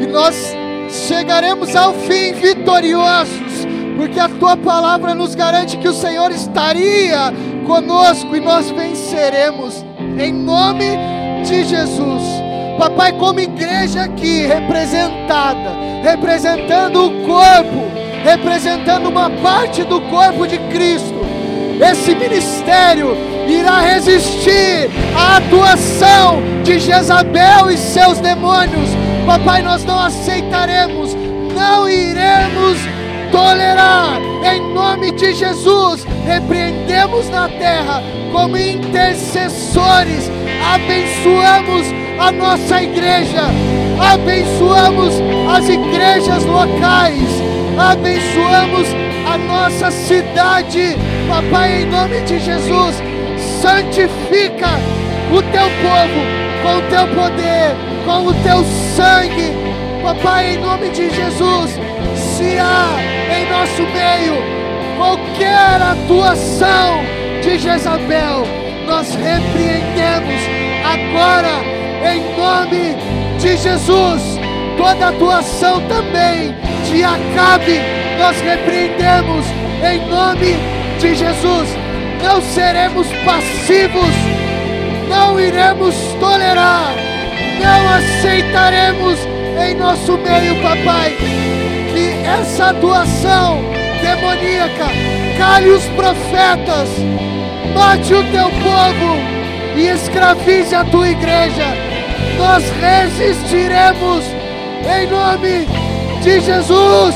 [0.00, 0.54] E nós
[0.88, 3.66] chegaremos ao fim vitoriosos,
[3.96, 7.32] porque a tua palavra nos garante que o Senhor estaria
[7.66, 9.84] conosco e nós venceremos
[10.18, 10.96] em nome
[11.44, 12.22] de Jesus.
[12.78, 15.70] Papai, como igreja aqui representada,
[16.02, 17.90] representando o corpo,
[18.24, 21.22] representando uma parte do corpo de Cristo,
[21.80, 23.16] esse ministério
[23.48, 29.01] irá resistir à atuação de Jezabel e seus demônios.
[29.26, 31.14] Papai, nós não aceitaremos,
[31.54, 32.78] não iremos
[33.30, 34.20] tolerar.
[34.44, 38.02] Em nome de Jesus, repreendemos na terra
[38.32, 40.30] como intercessores,
[40.74, 41.86] abençoamos
[42.18, 43.42] a nossa igreja,
[44.12, 45.14] abençoamos
[45.54, 47.28] as igrejas locais,
[47.78, 48.88] abençoamos
[49.32, 50.96] a nossa cidade,
[51.28, 52.96] papai, em nome de Jesus,
[53.60, 54.68] santifica
[55.30, 58.64] o teu povo com o teu poder, com o teu
[58.96, 59.52] sangue,
[60.02, 61.92] papai, em nome de Jesus
[62.42, 62.96] se há
[63.36, 64.34] em nosso meio
[64.96, 67.02] qualquer atuação
[67.42, 68.44] de Jezabel,
[68.86, 70.42] nós repreendemos
[70.84, 71.62] agora,
[72.12, 72.96] em nome
[73.38, 74.22] de Jesus,
[74.76, 76.54] toda atuação também
[76.90, 77.80] de Acabe,
[78.18, 79.44] nós repreendemos
[79.82, 80.56] em nome
[81.00, 81.68] de Jesus.
[82.22, 84.14] Não seremos passivos,
[85.08, 86.94] não iremos tolerar,
[87.62, 89.18] não aceitaremos
[89.66, 91.16] em nosso meio, papai
[92.42, 93.60] essa atuação
[94.00, 94.86] demoníaca,
[95.36, 96.88] cale os profetas,
[97.74, 99.16] mate o teu povo
[99.76, 101.66] e escravize a tua igreja.
[102.38, 104.24] Nós resistiremos
[104.84, 105.66] em nome
[106.22, 107.14] de Jesus.